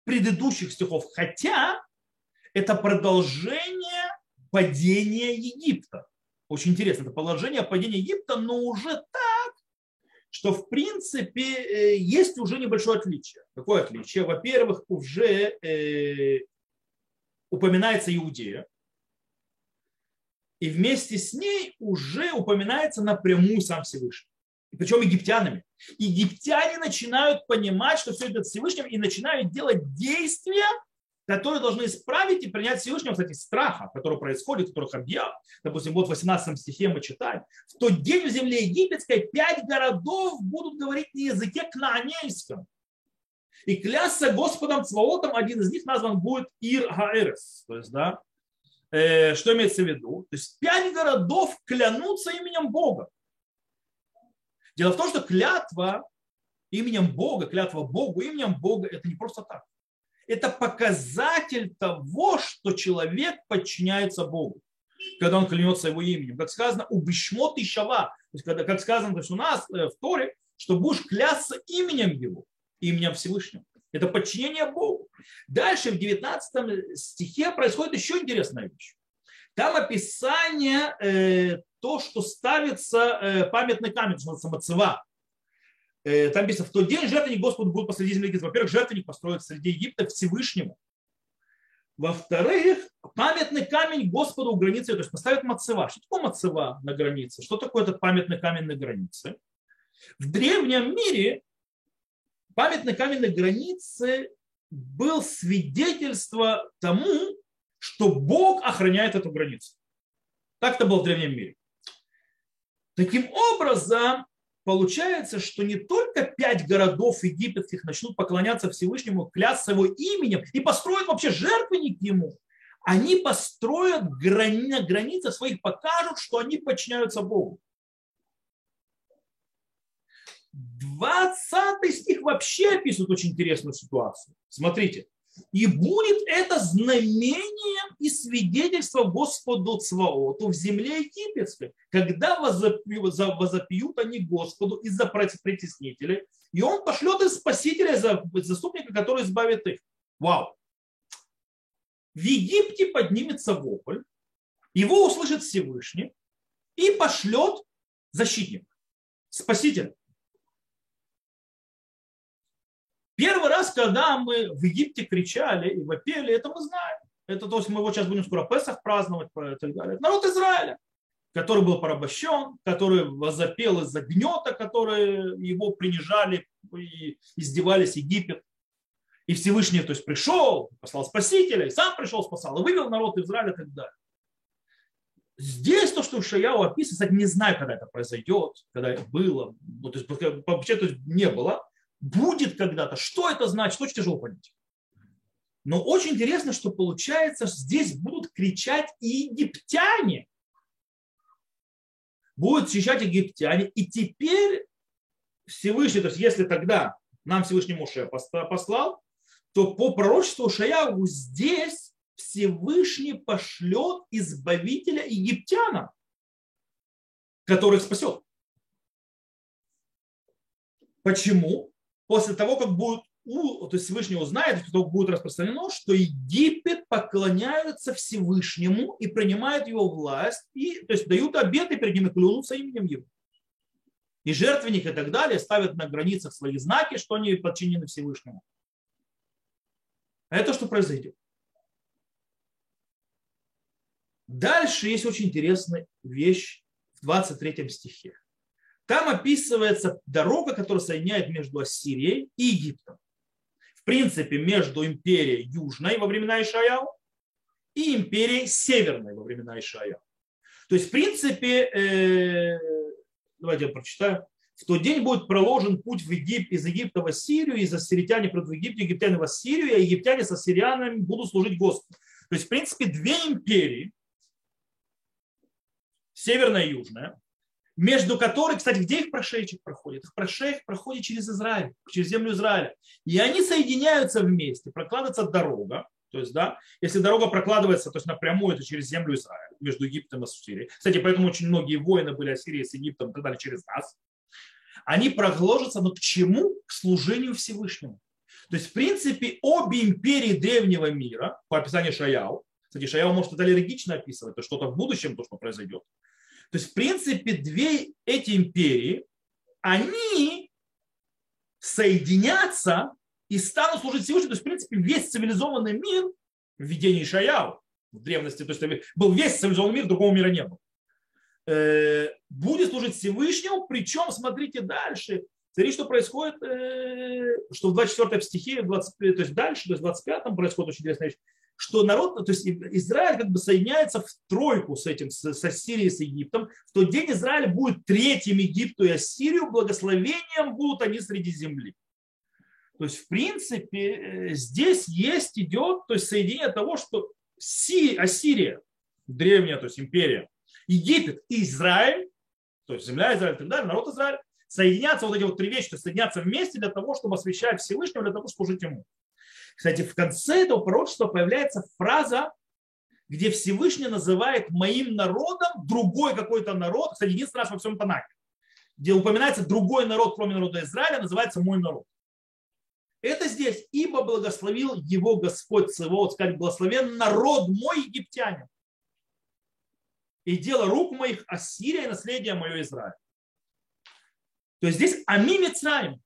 предыдущих 0.04 0.72
стихов, 0.72 1.06
хотя 1.14 1.82
это 2.54 2.76
продолжение 2.76 4.10
падения 4.52 5.36
Египта. 5.36 6.06
Очень 6.54 6.74
интересно, 6.74 7.02
это 7.02 7.12
положение 7.12 7.64
падения 7.64 7.98
Египта, 7.98 8.36
но 8.36 8.60
уже 8.60 8.94
так, 8.94 9.54
что 10.30 10.54
в 10.54 10.70
принципе 10.70 11.42
э, 11.42 11.98
есть 11.98 12.38
уже 12.38 12.60
небольшое 12.60 13.00
отличие. 13.00 13.44
Какое 13.56 13.82
отличие? 13.82 14.24
Во-первых, 14.24 14.84
уже 14.88 15.58
э, 15.64 16.42
упоминается 17.50 18.16
Иудея, 18.16 18.68
и 20.60 20.70
вместе 20.70 21.18
с 21.18 21.34
ней 21.34 21.76
уже 21.80 22.32
упоминается 22.34 23.02
напрямую 23.02 23.60
сам 23.62 23.82
Всевышний 23.82 24.30
причем 24.78 25.02
египтянами. 25.02 25.64
Египтяне 25.98 26.78
начинают 26.78 27.46
понимать, 27.48 28.00
что 28.00 28.12
все 28.14 28.30
это 28.30 28.42
Всевышним, 28.42 28.86
и 28.86 28.98
начинают 28.98 29.52
делать 29.52 29.94
действия, 29.94 30.66
которые 31.26 31.62
должны 31.62 31.86
исправить 31.86 32.44
и 32.44 32.50
принять 32.50 32.82
Всевышнего, 32.82 33.14
кстати, 33.14 33.34
страха, 33.34 33.90
который 33.94 34.18
происходит, 34.18 34.70
который 34.70 34.90
Хабья, 34.90 35.34
допустим, 35.64 35.94
вот 35.94 36.08
в 36.08 36.10
18 36.10 36.60
стихе 36.60 36.90
мы 36.90 37.02
читаем, 37.02 37.44
в 37.68 37.78
тот 37.80 38.02
день 38.02 38.28
в 38.28 38.32
земле 38.32 38.64
египетской 38.64 39.28
пять 39.32 39.66
городов 39.66 40.42
будут 40.44 40.80
говорить 40.80 41.14
на 41.14 41.20
языке 41.20 41.64
кнаанейском. 41.72 42.66
И 43.66 43.78
клясться 43.78 44.34
Господом 44.34 44.84
Цваотом, 44.84 45.36
один 45.36 45.62
из 45.62 45.72
них 45.72 45.86
назван 45.86 46.20
будет 46.20 46.50
Ир 46.60 46.92
Хаэрес. 46.92 47.64
То 47.68 47.78
есть, 47.78 47.92
да, 47.92 48.20
э, 48.92 49.36
что 49.36 49.54
имеется 49.54 49.84
в 49.84 49.88
виду? 49.88 50.28
То 50.30 50.36
есть 50.36 50.60
пять 50.60 50.94
городов 50.94 51.58
клянутся 51.64 52.32
именем 52.32 52.72
Бога. 52.72 53.08
Дело 54.76 54.92
в 54.92 54.98
том, 54.98 55.10
что 55.10 55.22
клятва 55.22 56.04
именем 56.72 57.16
Бога, 57.16 57.46
клятва 57.46 57.84
Богу 57.84 58.20
именем 58.20 58.60
Бога, 58.60 58.90
это 58.92 59.08
не 59.08 59.16
просто 59.16 59.44
так. 59.44 59.64
Это 60.28 60.50
показатель 60.50 61.74
того, 61.78 62.38
что 62.40 62.74
человек 62.74 63.36
подчиняется 63.48 64.26
Богу, 64.26 64.62
когда 65.20 65.38
он 65.38 65.48
клянется 65.48 65.90
его 65.90 66.02
именем. 66.02 66.38
Как 66.38 66.50
сказано, 66.50 66.86
убишмот 66.90 67.58
и 67.58 67.66
шава. 67.66 68.16
То 68.32 68.36
есть, 68.36 68.46
когда, 68.46 68.64
как 68.64 68.80
сказано 68.80 69.14
то 69.14 69.20
есть 69.20 69.32
у 69.32 69.36
нас 69.36 69.66
э, 69.70 69.88
в 69.88 69.96
Торе, 70.00 70.34
что 70.58 70.80
будешь 70.80 71.04
клясться 71.04 71.60
именем 71.68 72.12
его, 72.12 72.46
именем 72.80 73.14
Всевышнего. 73.14 73.64
Это 73.92 74.08
подчинение 74.08 74.72
Богу. 74.72 75.10
Дальше 75.48 75.92
в 75.92 76.00
19 76.00 76.98
стихе 76.98 77.52
происходит 77.52 77.94
еще 77.94 78.18
интересная 78.18 78.70
вещь. 78.70 78.96
Там 79.56 79.76
описание 79.76 80.96
э, 81.00 81.62
то, 81.80 82.00
что 82.00 82.22
ставится 82.22 83.20
э, 83.22 83.50
памятный 83.50 83.92
камень, 83.92 84.18
что. 84.18 84.34
Э, 84.34 85.04
там 86.04 86.44
написано, 86.44 86.68
в 86.68 86.72
тот 86.72 86.88
день 86.88 87.08
жертвенник 87.08 87.40
Господу 87.40 87.72
будет 87.72 87.88
посреди 87.88 88.14
земли 88.14 88.28
Египта. 88.28 88.48
Во-первых, 88.48 88.72
жертвенник 88.72 89.06
построит 89.06 89.42
среди 89.42 89.70
Египта 89.70 90.06
Всевышнему. 90.08 90.78
Во-вторых, 91.96 92.80
памятный 93.16 93.66
камень 93.66 94.10
Господу 94.10 94.52
у 94.52 94.56
границы, 94.56 94.94
то 94.94 94.98
есть 94.98 95.12
поставят 95.12 95.44
мацева. 95.44 95.90
Что 95.90 96.02
такое 96.02 96.24
мацева 96.24 96.80
на 96.84 96.94
границе? 96.94 97.44
Что 97.44 97.58
такое 97.58 97.84
этот 97.84 98.00
памятный 98.00 98.40
камень 98.40 98.66
на 98.66 98.76
границе? 98.76 99.38
В 100.20 100.30
древнем 100.30 100.96
мире 100.96 101.44
памятный 102.56 102.96
камень 102.96 103.20
на 103.20 103.30
границе 103.30 104.30
был 104.72 105.22
свидетельство 105.22 106.72
тому, 106.80 107.38
что 107.78 108.14
Бог 108.14 108.64
охраняет 108.64 109.16
эту 109.16 109.32
границу. 109.32 109.76
Так 110.60 110.76
это 110.76 110.86
было 110.86 111.02
в 111.02 111.04
древнем 111.04 111.32
мире. 111.32 111.56
Таким 112.96 113.32
образом, 113.32 114.26
получается, 114.64 115.40
что 115.40 115.64
не 115.64 115.76
только 115.76 116.24
пять 116.24 116.68
городов 116.68 117.24
египетских 117.24 117.84
начнут 117.84 118.16
поклоняться 118.16 118.70
Всевышнему, 118.70 119.26
клясться 119.26 119.72
его 119.72 119.86
именем 119.86 120.44
и 120.54 120.60
построят 120.60 121.08
вообще 121.08 121.32
жертвенник 121.32 122.02
ему, 122.02 122.38
они 122.86 123.18
построят 123.18 124.10
грани, 124.10 124.68
на 124.68 124.82
границе 124.82 125.32
своих, 125.32 125.62
покажут, 125.62 126.20
что 126.20 126.40
они 126.40 126.58
подчиняются 126.58 127.22
Богу. 127.22 127.60
20 130.52 131.94
стих 131.94 132.22
вообще 132.22 132.78
описывает 132.78 133.10
очень 133.10 133.32
интересную 133.32 133.74
ситуацию. 133.74 134.36
Смотрите. 134.50 135.08
И 135.52 135.66
будет 135.66 136.22
это 136.28 136.60
знамением 136.60 137.96
и 138.00 138.10
свидетельством 138.10 139.12
Господу 139.12 139.78
Цваоту 139.78 140.50
в 140.50 140.54
земле 140.54 141.00
египетской, 141.00 141.74
когда 141.90 142.40
возопьют 142.40 143.98
они 144.00 144.20
Господу 144.20 144.78
из-за 144.78 145.06
притеснителей, 145.08 146.24
и 146.52 146.62
он 146.62 146.86
пошлет 146.86 147.22
из 147.22 147.36
спасителя, 147.36 147.98
за 147.98 148.24
заступника, 148.34 148.94
который 148.94 149.24
избавит 149.24 149.66
их. 149.66 149.80
Вау! 150.20 150.56
В 152.14 152.22
Египте 152.22 152.88
поднимется 152.88 153.56
вопль, 153.56 154.04
его 154.76 155.06
услышит 155.06 155.42
Всевышний 155.42 156.14
и 156.76 156.92
пошлет 156.92 157.64
защитник, 158.12 158.66
спаситель. 159.30 159.96
Первый 163.16 163.50
раз, 163.50 163.72
когда 163.72 164.18
мы 164.18 164.54
в 164.54 164.64
Египте 164.64 165.06
кричали 165.06 165.70
и 165.70 165.84
вопели, 165.84 166.34
это 166.34 166.50
мы 166.50 166.62
знаем. 166.62 166.98
Это 167.28 167.48
то 167.48 167.58
есть 167.58 167.70
мы 167.70 167.80
его 167.80 167.92
сейчас 167.92 168.08
будем 168.08 168.24
скоро 168.24 168.46
Песах 168.46 168.82
праздновать 168.82 169.30
и 169.30 169.56
так 169.56 169.74
далее. 169.74 169.98
народ 170.00 170.26
Израиля, 170.26 170.78
который 171.34 171.64
был 171.64 171.80
порабощен, 171.80 172.58
который 172.66 173.06
возопел 173.06 173.82
из-за 173.82 174.02
гнета, 174.02 174.54
которые 174.54 175.36
его 175.38 175.72
принижали 175.72 176.48
и 176.76 177.18
издевались 177.36 177.96
Египет. 177.96 178.42
И 179.26 179.36
Всевышний 179.36 179.82
то 179.82 179.92
есть, 179.92 180.06
пришел, 180.06 180.70
послал 180.82 181.06
спасителя, 181.06 181.66
и 181.66 181.70
сам 181.70 181.96
пришел, 181.96 182.24
спасал, 182.24 182.60
и 182.60 182.64
вывел 182.64 182.90
народ 182.90 183.18
Израиля 183.18 183.54
и 183.54 183.56
так 183.56 183.74
далее. 183.74 183.94
Здесь 185.38 185.92
то, 185.94 186.04
что 186.04 186.22
Шаяу 186.22 186.62
описывает, 186.62 187.12
не 187.12 187.26
знаю, 187.26 187.58
когда 187.58 187.76
это 187.76 187.86
произойдет, 187.86 188.52
когда 188.74 188.90
это 188.90 189.04
было, 189.06 189.56
ну, 189.62 189.90
то 189.90 189.98
есть, 189.98 190.10
вообще 190.46 190.76
то 190.76 190.86
есть, 190.86 191.00
не 191.08 191.30
было, 191.30 191.66
будет 192.04 192.58
когда-то. 192.58 192.98
Что 192.98 193.30
это 193.30 193.48
значит? 193.48 193.80
Очень 193.80 193.94
тяжело 193.94 194.18
понять. 194.18 194.54
Но 195.64 195.82
очень 195.82 196.12
интересно, 196.12 196.52
что 196.52 196.72
получается, 196.72 197.48
здесь 197.48 197.96
будут 197.96 198.32
кричать 198.34 198.90
и 199.00 199.08
египтяне. 199.08 200.28
Будут 202.36 202.70
кричать 202.70 203.02
египтяне. 203.02 203.70
И 203.70 203.88
теперь 203.88 204.66
Всевышний, 205.46 206.02
то 206.02 206.08
есть 206.10 206.20
если 206.20 206.44
тогда 206.44 206.98
нам 207.24 207.46
Всевышний 207.46 207.76
Моше 207.76 208.10
послал, 208.50 209.02
то 209.54 209.74
по 209.74 209.96
пророчеству 209.96 210.50
Шаяву 210.50 211.08
здесь 211.08 211.94
Всевышний 212.16 213.14
пошлет 213.14 214.04
избавителя 214.12 215.06
египтянам, 215.06 215.90
который 217.46 217.80
спасет. 217.80 218.22
Почему? 221.04 221.73
После 222.08 222.36
того, 222.36 222.58
как 222.58 222.76
будет, 222.76 223.02
то 223.26 223.70
есть 223.72 223.86
Всевышний 223.86 224.16
узнает, 224.16 224.66
что 224.68 224.84
будет 224.86 225.10
распространено, 225.10 225.70
что 225.70 225.94
Египет 225.94 226.88
поклоняются 226.88 227.94
Всевышнему 227.94 228.96
и 229.00 229.08
принимают 229.08 229.68
его 229.68 229.90
власть, 229.90 230.46
и, 230.54 230.86
то 230.86 230.94
есть 230.94 231.08
дают 231.08 231.36
обеты 231.36 231.78
перед 231.78 231.96
ним 231.96 232.08
и 232.08 232.14
клянутся 232.14 232.56
именем 232.56 232.86
его. 232.86 233.06
И 234.24 234.34
жертвенник 234.34 234.86
и 234.86 234.92
так 234.92 235.12
далее 235.12 235.38
ставят 235.38 235.76
на 235.76 235.88
границах 235.88 236.34
свои 236.34 236.58
знаки, 236.58 236.98
что 236.98 237.16
они 237.16 237.36
подчинены 237.36 237.88
Всевышнему. 237.88 238.42
Это 240.30 240.54
что 240.54 240.68
произойдет? 240.68 241.16
Дальше 244.28 244.88
есть 244.88 245.06
очень 245.06 245.26
интересная 245.26 245.86
вещь 246.02 246.64
в 246.94 247.02
23 247.06 247.70
стихе. 247.70 248.18
Там 248.86 249.10
описывается 249.10 250.02
дорога, 250.06 250.54
которая 250.54 250.84
соединяет 250.84 251.30
между 251.30 251.60
Ассирией 251.60 252.30
и 252.36 252.44
Египтом. 252.44 252.98
В 253.76 253.84
принципе, 253.84 254.38
между 254.38 254.86
империей 254.86 255.44
Южной 255.44 255.98
во 255.98 256.08
времена 256.08 256.42
Ишаяу 256.42 256.88
и 257.76 257.96
империей 257.96 258.48
Северной 258.48 259.14
во 259.14 259.24
времена 259.24 259.60
Ишаяу. 259.60 260.00
То 260.70 260.76
есть, 260.76 260.88
в 260.88 260.92
принципе, 260.92 261.66
э, 261.66 262.60
давайте 263.40 263.66
я 263.66 263.72
прочитаю. 263.72 264.26
в 264.56 264.66
тот 264.66 264.82
день 264.82 265.02
будет 265.02 265.28
проложен 265.28 265.82
путь 265.82 266.04
в 266.04 266.12
Егип, 266.12 266.52
из 266.52 266.66
Египта 266.66 267.02
в 267.02 267.08
Ассирию, 267.08 267.56
из 267.56 267.74
ассиритяне 267.74 268.30
придут 268.30 268.50
в 268.50 268.52
Египте, 268.52 268.84
египтяне 268.84 269.18
в 269.18 269.24
Ассирию, 269.24 269.76
а 269.76 269.80
египтяне 269.80 270.24
с 270.24 270.32
ассирианами 270.32 270.98
будут 270.98 271.30
служить 271.30 271.58
Господу. 271.58 271.98
То 272.30 272.36
есть, 272.36 272.46
в 272.46 272.50
принципе, 272.50 272.86
две 272.86 273.14
империи, 273.28 273.92
северная 276.14 276.66
и 276.66 276.72
южная, 276.72 277.20
между 277.76 278.18
которыми, 278.18 278.58
кстати, 278.58 278.80
где 278.80 279.02
их 279.02 279.12
прошейчик 279.12 279.62
проходит? 279.64 280.04
Их 280.04 280.14
прошейк 280.14 280.66
проходит 280.66 281.04
через 281.04 281.28
Израиль, 281.30 281.74
через 281.90 282.08
землю 282.10 282.32
Израиля. 282.34 282.76
И 283.06 283.18
они 283.18 283.42
соединяются 283.42 284.22
вместе, 284.22 284.72
прокладывается 284.72 285.24
дорога, 285.24 285.88
то 286.14 286.20
есть, 286.20 286.32
да, 286.32 286.60
если 286.80 287.00
дорога 287.00 287.28
прокладывается, 287.28 287.90
то 287.90 287.98
есть 287.98 288.06
напрямую 288.06 288.56
это 288.56 288.64
через 288.64 288.88
землю 288.88 289.16
Израиля, 289.16 289.50
между 289.60 289.86
Египтом 289.86 290.22
и 290.22 290.24
Ассирией. 290.26 290.68
Кстати, 290.68 291.00
поэтому 291.00 291.28
очень 291.28 291.48
многие 291.48 291.78
войны 291.78 292.14
были 292.14 292.30
Ассирии 292.30 292.62
с 292.62 292.76
Египтом 292.76 293.10
и 293.10 293.14
так 293.14 293.24
далее 293.24 293.40
через 293.40 293.66
нас. 293.66 293.98
Они 294.86 295.10
проложатся, 295.10 295.82
но 295.82 295.90
к 295.90 296.00
чему? 296.00 296.56
К 296.68 296.72
служению 296.72 297.34
Всевышнему. 297.34 298.00
То 298.50 298.58
есть, 298.58 298.70
в 298.70 298.74
принципе, 298.74 299.40
обе 299.42 299.82
империи 299.82 300.38
древнего 300.38 300.92
мира, 300.92 301.42
по 301.48 301.58
описанию 301.58 301.92
Шаяу, 301.92 302.44
кстати, 302.68 302.86
Шаяу 302.86 303.14
может 303.14 303.34
это 303.34 303.44
аллергично 303.44 303.96
описывать, 303.96 304.36
то 304.36 304.44
что-то 304.44 304.68
в 304.68 304.76
будущем, 304.76 305.16
то, 305.16 305.24
что 305.24 305.38
произойдет. 305.38 305.82
То 306.54 306.60
есть, 306.60 306.70
в 306.70 306.74
принципе, 306.76 307.34
две 307.34 307.94
эти 308.06 308.36
империи, 308.36 309.08
они 309.62 310.52
соединятся 311.58 312.92
и 313.28 313.40
станут 313.40 313.82
служить 313.82 314.04
Всевышнему. 314.04 314.30
То 314.30 314.34
есть, 314.34 314.42
в 314.42 314.44
принципе, 314.44 314.78
весь 314.78 315.10
цивилизованный 315.10 315.74
мир 315.74 316.12
в 316.60 316.64
видении 316.64 317.06
Шаяу 317.06 317.60
в 317.92 318.04
древности, 318.04 318.44
то 318.46 318.54
есть 318.54 318.84
был 318.96 319.14
весь 319.14 319.40
цивилизованный 319.40 319.78
мир, 319.78 319.88
другого 319.88 320.14
мира 320.14 320.30
не 320.30 320.44
было, 320.44 320.60
э, 321.48 322.10
будет 322.30 322.70
служить 322.70 322.98
Всевышнему, 322.98 323.66
причем, 323.66 324.12
смотрите 324.12 324.62
дальше, 324.62 325.24
смотрите, 325.54 325.76
что 325.76 325.86
происходит, 325.86 326.36
э, 326.44 327.36
что 327.52 327.70
в 327.70 327.74
24 327.74 328.22
стихе, 328.22 328.62
20, 328.62 328.98
то 329.00 329.06
есть 329.06 329.34
дальше, 329.34 329.64
то 329.64 329.72
есть 329.72 329.82
в 329.82 329.86
25 329.86 330.36
происходит 330.36 330.70
очень 330.70 330.84
интересная 330.84 331.08
вещь, 331.08 331.18
что 331.64 331.84
народ, 331.84 332.26
то 332.26 332.32
есть 332.34 332.46
Израиль 332.46 333.18
как 333.18 333.30
бы 333.30 333.40
соединяется 333.40 334.02
в 334.02 334.08
тройку 334.28 334.76
с 334.76 334.86
этим, 334.86 335.10
с, 335.10 335.24
Ассирией, 335.46 335.90
с 335.90 336.02
Египтом. 336.02 336.50
В 336.66 336.74
тот 336.74 336.92
день 336.92 337.10
Израиль 337.12 337.48
будет 337.48 337.86
третьим 337.86 338.38
Египту 338.38 338.84
и 338.84 338.90
Ассирию, 338.90 339.50
благословением 339.50 340.58
будут 340.58 340.82
они 340.82 341.00
среди 341.00 341.32
земли. 341.32 341.74
То 342.78 342.84
есть, 342.84 342.98
в 342.98 343.08
принципе, 343.08 343.94
э, 343.94 344.34
здесь 344.34 344.90
есть, 344.90 345.40
идет 345.40 345.88
то 345.88 345.94
есть 345.94 346.08
соединение 346.08 346.52
того, 346.52 346.76
что 346.76 347.14
Си, 347.40 347.96
Ассирия, 347.96 348.60
древняя, 349.08 349.58
то 349.58 349.66
есть 349.66 349.80
империя, 349.80 350.28
Египет 350.68 351.24
Израиль, 351.30 352.10
то 352.66 352.74
есть 352.74 352.86
земля 352.86 353.16
Израиль 353.16 353.36
и 353.36 353.38
так 353.38 353.48
далее, 353.48 353.68
народ 353.68 353.88
Израиль, 353.88 354.20
соединятся, 354.50 355.08
вот 355.08 355.16
эти 355.16 355.24
вот 355.24 355.38
три 355.38 355.50
вещи, 355.50 355.76
соединятся 355.76 356.22
вместе 356.22 356.60
для 356.60 356.70
того, 356.70 356.94
чтобы 356.94 357.16
освящать 357.16 357.62
Всевышнего, 357.62 358.04
для 358.04 358.12
того, 358.12 358.28
чтобы 358.28 358.48
служить 358.48 358.64
Ему. 358.64 358.84
Кстати, 359.56 359.84
в 359.84 359.94
конце 359.96 360.44
этого 360.44 360.60
пророчества 360.60 361.08
появляется 361.08 361.64
фраза, 361.78 362.32
где 363.10 363.30
Всевышний 363.30 363.88
называет 363.88 364.50
моим 364.50 364.96
народом 364.96 365.50
другой 365.66 366.16
какой-то 366.16 366.54
народ, 366.54 366.94
кстати, 366.94 367.12
единственный 367.12 367.42
раз 367.42 367.52
во 367.52 367.60
всем 367.60 367.78
Танахе, 367.78 368.08
где 368.78 368.94
упоминается 368.94 369.48
другой 369.48 369.86
народ, 369.86 370.16
кроме 370.16 370.34
народа 370.34 370.64
Израиля, 370.64 371.02
называется 371.02 371.42
мой 371.42 371.60
народ. 371.60 371.86
Это 373.02 373.28
здесь, 373.28 373.68
ибо 373.72 374.04
благословил 374.04 374.76
его 374.76 375.18
Господь 375.18 375.72
Цевод, 375.76 376.14
сказать, 376.14 376.38
благословен 376.38 376.98
народ 376.98 377.50
мой 377.50 377.82
египтянин. 377.82 378.48
И 380.24 380.38
дело 380.38 380.68
рук 380.68 380.94
моих 380.94 381.26
Ассирия, 381.28 381.90
наследие 381.90 382.34
мое 382.34 382.62
Израиль. 382.62 382.94
То 384.60 384.68
есть 384.68 384.78
здесь 384.78 385.04
Ами 385.06 385.38
Мицраим, 385.38 386.02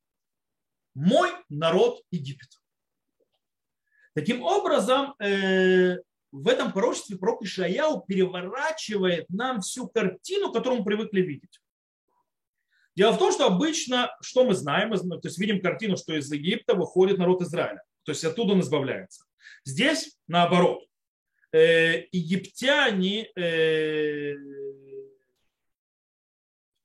мой 0.95 1.29
народ 1.49 2.01
Египет. 2.09 2.56
Таким 4.17 4.41
образом, 4.41 5.13
э, 5.19 5.99
в 6.31 6.47
этом 6.47 6.71
пророчестве 6.71 7.19
пророк 7.19 7.43
Ишаяу 7.43 8.01
переворачивает 8.01 9.29
нам 9.29 9.61
всю 9.61 9.87
картину, 9.87 10.51
которую 10.51 10.79
мы 10.79 10.85
привыкли 10.85 11.21
видеть. 11.21 11.61
Дело 12.95 13.11
в 13.11 13.19
том, 13.19 13.31
что 13.31 13.45
обычно, 13.45 14.09
что 14.19 14.43
мы 14.43 14.55
знаем, 14.55 14.89
то 14.91 15.19
есть 15.23 15.37
видим 15.37 15.61
картину, 15.61 15.97
что 15.97 16.17
из 16.17 16.31
Египта 16.31 16.73
выходит 16.73 17.19
народ 17.19 17.43
Израиля, 17.43 17.83
то 18.05 18.11
есть 18.11 18.23
оттуда 18.23 18.53
он 18.53 18.61
избавляется. 18.61 19.23
Здесь 19.63 20.17
наоборот. 20.27 20.83
Э, 21.51 22.07
египтяне, 22.11 23.29
э, 23.35 24.33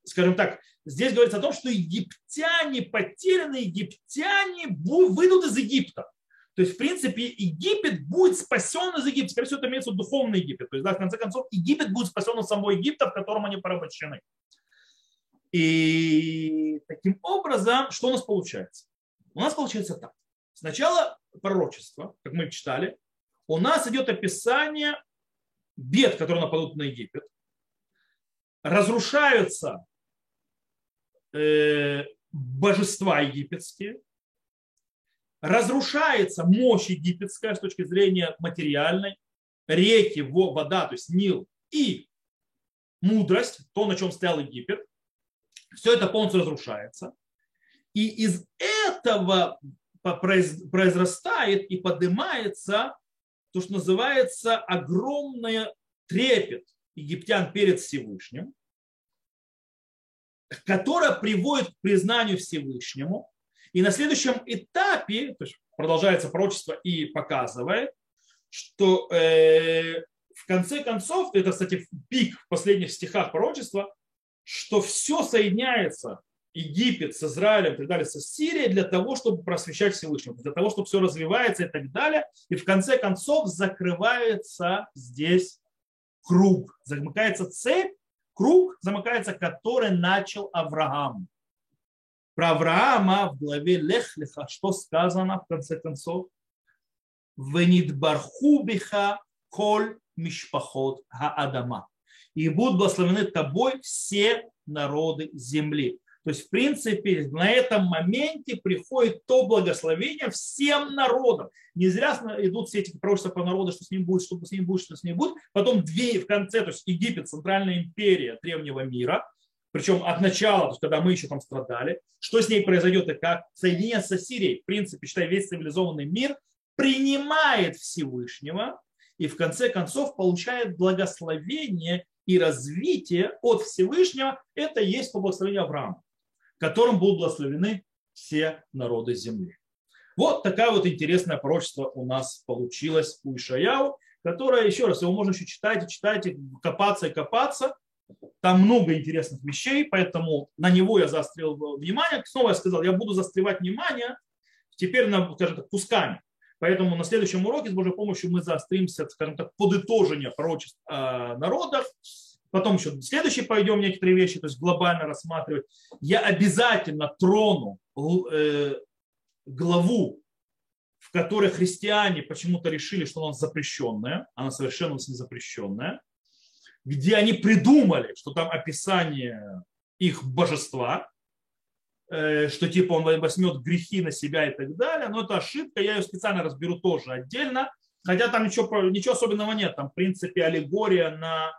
скажем 0.04 0.34
так, 0.34 0.60
здесь 0.84 1.14
говорится 1.14 1.38
о 1.38 1.40
том, 1.42 1.54
что 1.54 1.70
египтяне, 1.70 2.82
потерянные 2.82 3.62
египтяне 3.62 4.66
выйдут 4.68 5.46
из 5.46 5.56
Египта. 5.56 6.12
То 6.54 6.62
есть, 6.62 6.74
в 6.74 6.76
принципе, 6.76 7.24
Египет 7.24 8.06
будет 8.06 8.36
спасен 8.36 8.94
из 8.98 9.06
Египта. 9.06 9.30
Скорее 9.32 9.46
всего, 9.46 9.58
это 9.58 9.68
имеется 9.68 9.90
в 9.90 9.94
виду 9.94 10.02
духовный 10.02 10.40
Египет. 10.40 10.68
То 10.68 10.76
есть, 10.76 10.84
да, 10.84 10.94
в 10.94 10.98
конце 10.98 11.16
концов, 11.16 11.46
Египет 11.50 11.92
будет 11.92 12.08
спасен 12.08 12.38
от 12.38 12.46
самого 12.46 12.70
Египта, 12.70 13.08
в 13.08 13.14
котором 13.14 13.46
они 13.46 13.56
порабощены. 13.56 14.20
И 15.50 16.80
таким 16.88 17.18
образом, 17.22 17.90
что 17.90 18.08
у 18.08 18.10
нас 18.10 18.22
получается? 18.22 18.86
У 19.34 19.40
нас 19.40 19.54
получается 19.54 19.94
так. 19.94 20.12
Сначала 20.52 21.18
пророчество, 21.40 22.14
как 22.22 22.34
мы 22.34 22.50
читали, 22.50 22.98
у 23.46 23.58
нас 23.58 23.86
идет 23.86 24.08
описание 24.08 25.02
бед, 25.76 26.16
которые 26.16 26.44
нападут 26.44 26.76
на 26.76 26.82
Египет. 26.82 27.24
Разрушаются 28.62 29.84
э, 31.32 32.04
божества 32.30 33.20
египетские, 33.20 34.00
разрушается 35.42 36.44
мощь 36.44 36.88
египетская 36.88 37.54
с 37.54 37.60
точки 37.60 37.84
зрения 37.84 38.34
материальной, 38.38 39.18
реки, 39.66 40.20
вода, 40.20 40.86
то 40.86 40.94
есть 40.94 41.10
Нил 41.10 41.48
и 41.70 42.08
мудрость, 43.00 43.60
то, 43.72 43.86
на 43.86 43.96
чем 43.96 44.12
стоял 44.12 44.38
Египет. 44.38 44.86
Все 45.74 45.94
это 45.94 46.06
полностью 46.06 46.40
разрушается. 46.40 47.14
И 47.92 48.08
из 48.08 48.46
этого 48.58 49.60
произрастает 50.02 51.70
и 51.70 51.76
поднимается 51.76 52.96
то, 53.52 53.60
что 53.60 53.74
называется 53.74 54.56
огромный 54.56 55.66
трепет 56.06 56.64
египтян 56.94 57.52
перед 57.52 57.80
Всевышним, 57.80 58.54
которая 60.64 61.18
приводит 61.18 61.68
к 61.70 61.80
признанию 61.80 62.38
Всевышнему. 62.38 63.30
И 63.72 63.82
на 63.82 63.90
следующем 63.90 64.34
этапе, 64.46 65.34
то 65.34 65.44
есть 65.44 65.58
продолжается 65.76 66.28
пророчество 66.28 66.72
и 66.72 67.06
показывает, 67.06 67.90
что 68.50 69.08
э, 69.10 70.04
в 70.34 70.46
конце 70.46 70.82
концов, 70.82 71.34
это, 71.34 71.52
кстати, 71.52 71.86
пик 72.08 72.34
в 72.38 72.48
последних 72.48 72.90
стихах 72.90 73.32
пророчества, 73.32 73.94
что 74.44 74.80
все 74.82 75.22
соединяется, 75.22 76.20
Египет 76.54 77.16
с 77.16 77.22
Израилем 77.22 77.76
так 77.76 77.86
далее, 77.86 78.04
со 78.04 78.20
Сирией 78.20 78.68
для 78.68 78.84
того, 78.84 79.16
чтобы 79.16 79.42
просвещать 79.42 79.94
Всевышнего, 79.94 80.36
для 80.36 80.52
того, 80.52 80.68
чтобы 80.68 80.86
все 80.86 81.00
развивается 81.00 81.64
и 81.64 81.68
так 81.68 81.90
далее. 81.90 82.26
И 82.50 82.56
в 82.56 82.64
конце 82.64 82.98
концов 82.98 83.48
закрывается 83.48 84.88
здесь 84.94 85.60
круг, 86.22 86.78
замыкается 86.84 87.50
цепь, 87.50 87.92
круг 88.34 88.76
замыкается, 88.80 89.32
который 89.32 89.90
начал 89.90 90.50
Авраам. 90.52 91.28
Про 92.34 92.50
Авраама 92.52 93.32
в 93.32 93.38
главе 93.38 93.78
Лехлиха 93.78 94.46
что 94.48 94.72
сказано 94.72 95.40
в 95.40 95.46
конце 95.46 95.78
концов? 95.78 96.28
Венидбарху 97.36 98.62
биха 98.62 99.20
коль 99.48 99.98
мишпахот 100.16 101.02
хаадама 101.08 101.88
и 102.34 102.48
будут 102.48 102.78
благословены 102.78 103.24
тобой 103.24 103.80
все 103.82 104.48
народы 104.66 105.30
земли. 105.34 105.98
То 106.24 106.30
есть, 106.30 106.46
в 106.46 106.50
принципе, 106.50 107.28
на 107.32 107.50
этом 107.50 107.86
моменте 107.86 108.56
приходит 108.56 109.26
то 109.26 109.46
благословение 109.46 110.30
всем 110.30 110.94
народам. 110.94 111.48
Не 111.74 111.88
зря 111.88 112.16
идут 112.38 112.68
все 112.68 112.78
эти 112.78 112.96
пророчества 112.96 113.30
по 113.30 113.44
народу, 113.44 113.72
что 113.72 113.84
с 113.84 113.90
ним 113.90 114.04
будет, 114.04 114.22
что 114.22 114.38
с 114.44 114.52
ним 114.52 114.64
будет, 114.66 114.82
что 114.82 114.94
с 114.94 115.02
ним 115.02 115.16
будет. 115.16 115.34
Потом 115.52 115.82
две 115.82 116.20
в 116.20 116.26
конце, 116.26 116.60
то 116.60 116.68
есть 116.68 116.86
Египет, 116.86 117.28
центральная 117.28 117.82
империя 117.82 118.38
древнего 118.40 118.84
мира, 118.84 119.28
причем 119.72 120.04
от 120.04 120.20
начала, 120.20 120.64
то 120.64 120.68
есть 120.68 120.80
когда 120.80 121.00
мы 121.00 121.12
еще 121.12 121.28
там 121.28 121.40
страдали, 121.40 122.00
что 122.18 122.40
с 122.40 122.48
ней 122.48 122.62
произойдет 122.62 123.08
и 123.08 123.14
как 123.14 123.44
соединение 123.54 124.00
со 124.00 124.18
Сирией, 124.18 124.60
в 124.60 124.64
принципе, 124.64 125.06
считай, 125.06 125.26
весь 125.26 125.48
цивилизованный 125.48 126.04
мир 126.04 126.38
принимает 126.76 127.76
Всевышнего 127.76 128.80
и 129.18 129.26
в 129.26 129.36
конце 129.36 129.68
концов 129.68 130.16
получает 130.16 130.76
благословение 130.76 132.04
и 132.26 132.38
развитие 132.38 133.38
от 133.42 133.62
Всевышнего, 133.62 134.40
это 134.54 134.80
есть 134.80 135.12
по 135.12 135.20
благословению 135.20 135.64
Авраама, 135.64 136.02
которым 136.58 136.98
будут 136.98 137.18
благословены 137.18 137.84
все 138.12 138.62
народы 138.72 139.14
земли. 139.14 139.56
Вот 140.16 140.42
такая 140.42 140.70
вот 140.70 140.86
интересное 140.86 141.38
пророчество 141.38 141.88
у 141.88 142.04
нас 142.04 142.42
получилось 142.46 143.20
у 143.24 143.34
Ишаяу, 143.34 143.98
которое, 144.22 144.66
еще 144.66 144.86
раз, 144.86 145.02
его 145.02 145.12
можно 145.12 145.32
еще 145.32 145.46
читать 145.46 145.84
и 145.84 145.88
читать, 145.88 146.26
и 146.26 146.38
копаться 146.62 147.08
и 147.08 147.12
копаться. 147.12 147.74
Там 148.40 148.62
много 148.62 148.94
интересных 148.94 149.42
вещей, 149.42 149.84
поэтому 149.84 150.48
на 150.56 150.70
него 150.70 150.98
я 150.98 151.08
заострил 151.08 151.56
внимание. 151.76 152.22
Снова 152.24 152.48
я 152.48 152.54
сказал, 152.54 152.82
я 152.82 152.92
буду 152.92 153.12
заостревать 153.12 153.60
внимание 153.60 154.16
теперь, 154.76 155.08
на, 155.08 155.34
скажем 155.34 155.56
так, 155.56 155.68
кусками. 155.68 156.20
Поэтому 156.58 156.96
на 156.96 157.04
следующем 157.04 157.44
уроке 157.44 157.70
с 157.70 157.72
Божьей 157.72 157.92
помощью 157.92 158.30
мы 158.30 158.42
заостримся, 158.42 159.08
скажем 159.08 159.36
так, 159.36 159.50
подытожение 159.56 160.30
пророчеств 160.30 160.78
о 160.86 161.36
народах. 161.36 161.86
Потом 162.50 162.76
еще 162.76 163.00
следующий 163.00 163.42
пойдем 163.42 163.80
некоторые 163.80 164.16
вещи, 164.16 164.38
то 164.38 164.46
есть 164.46 164.60
глобально 164.60 165.04
рассматривать. 165.04 165.64
Я 166.00 166.20
обязательно 166.20 167.12
трону 167.18 167.78
э, 168.30 168.76
главу, 169.46 170.20
в 170.98 171.10
которой 171.10 171.50
христиане 171.50 172.22
почему-то 172.22 172.70
решили, 172.70 173.06
что 173.06 173.24
она 173.24 173.32
запрещенная, 173.32 174.28
она 174.34 174.50
совершенно 174.50 174.92
не 174.92 175.14
запрещенная 175.14 176.00
где 176.84 177.16
они 177.16 177.32
придумали, 177.32 178.14
что 178.16 178.32
там 178.32 178.50
описание 178.50 179.62
их 179.98 180.24
божества, 180.24 181.08
э, 182.10 182.48
что 182.48 182.68
типа 182.68 182.94
он 182.94 183.20
возьмет 183.20 183.62
грехи 183.62 184.02
на 184.02 184.10
себя 184.10 184.50
и 184.50 184.56
так 184.56 184.76
далее. 184.76 185.08
Но 185.08 185.24
это 185.24 185.36
ошибка, 185.36 185.80
я 185.80 185.96
ее 185.96 186.02
специально 186.02 186.42
разберу 186.42 186.80
тоже 186.80 187.12
отдельно. 187.12 187.72
Хотя 188.04 188.28
там 188.28 188.44
ничего, 188.44 188.82
ничего 188.82 189.14
особенного 189.14 189.52
нет. 189.52 189.76
Там, 189.76 189.90
в 189.90 189.94
принципе, 189.94 190.44
аллегория 190.44 191.16
на 191.16 191.52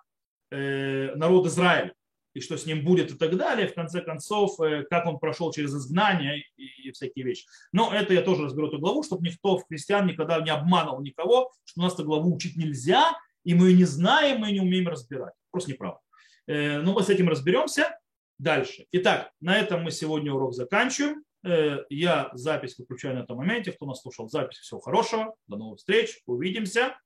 э, 0.52 1.16
народ 1.16 1.48
Израиля 1.48 1.94
и 2.34 2.40
что 2.42 2.58
с 2.58 2.66
ним 2.66 2.84
будет 2.84 3.12
и 3.12 3.16
так 3.16 3.38
далее, 3.38 3.68
в 3.68 3.76
конце 3.76 4.02
концов, 4.02 4.60
э, 4.60 4.84
как 4.90 5.06
он 5.06 5.20
прошел 5.20 5.52
через 5.52 5.74
изгнание 5.74 6.44
и 6.58 6.92
всякие 6.92 7.26
вещи. 7.26 7.46
Но 7.72 7.94
это 7.94 8.14
я 8.14 8.22
тоже 8.22 8.44
разберу 8.44 8.68
эту 8.68 8.80
главу, 8.80 9.04
чтобы 9.04 9.26
никто 9.28 9.58
в 9.58 9.68
христиан 9.68 10.08
никогда 10.08 10.42
не 10.42 10.50
обманывал 10.50 11.02
никого, 11.02 11.52
что 11.64 11.82
у 11.82 11.84
нас 11.84 11.94
эту 11.94 12.06
главу 12.06 12.36
учить 12.36 12.58
нельзя, 12.58 13.12
и 13.44 13.54
мы 13.54 13.74
не 13.74 13.86
знаем, 13.86 14.42
мы 14.42 14.52
не 14.52 14.60
умеем 14.60 14.88
разбирать. 14.88 15.34
Просто 15.52 15.72
неправда. 15.72 16.00
Э, 16.48 16.78
Но 16.78 16.84
ну, 16.84 16.94
мы 16.94 17.04
с 17.04 17.10
этим 17.10 17.30
разберемся 17.30 17.98
дальше. 18.40 18.86
Итак, 18.92 19.32
на 19.40 19.58
этом 19.58 19.84
мы 19.84 19.92
сегодня 19.92 20.34
урок 20.34 20.54
заканчиваем. 20.54 21.24
Э, 21.46 21.84
я 21.90 22.30
запись 22.34 22.78
выключаю 22.78 23.16
на 23.16 23.24
этом 23.24 23.38
моменте. 23.38 23.72
Кто 23.72 23.86
нас 23.86 24.02
слушал 24.02 24.30
запись, 24.30 24.58
всего 24.58 24.80
хорошего. 24.80 25.36
До 25.48 25.58
новых 25.58 25.80
встреч. 25.80 26.22
Увидимся. 26.26 26.98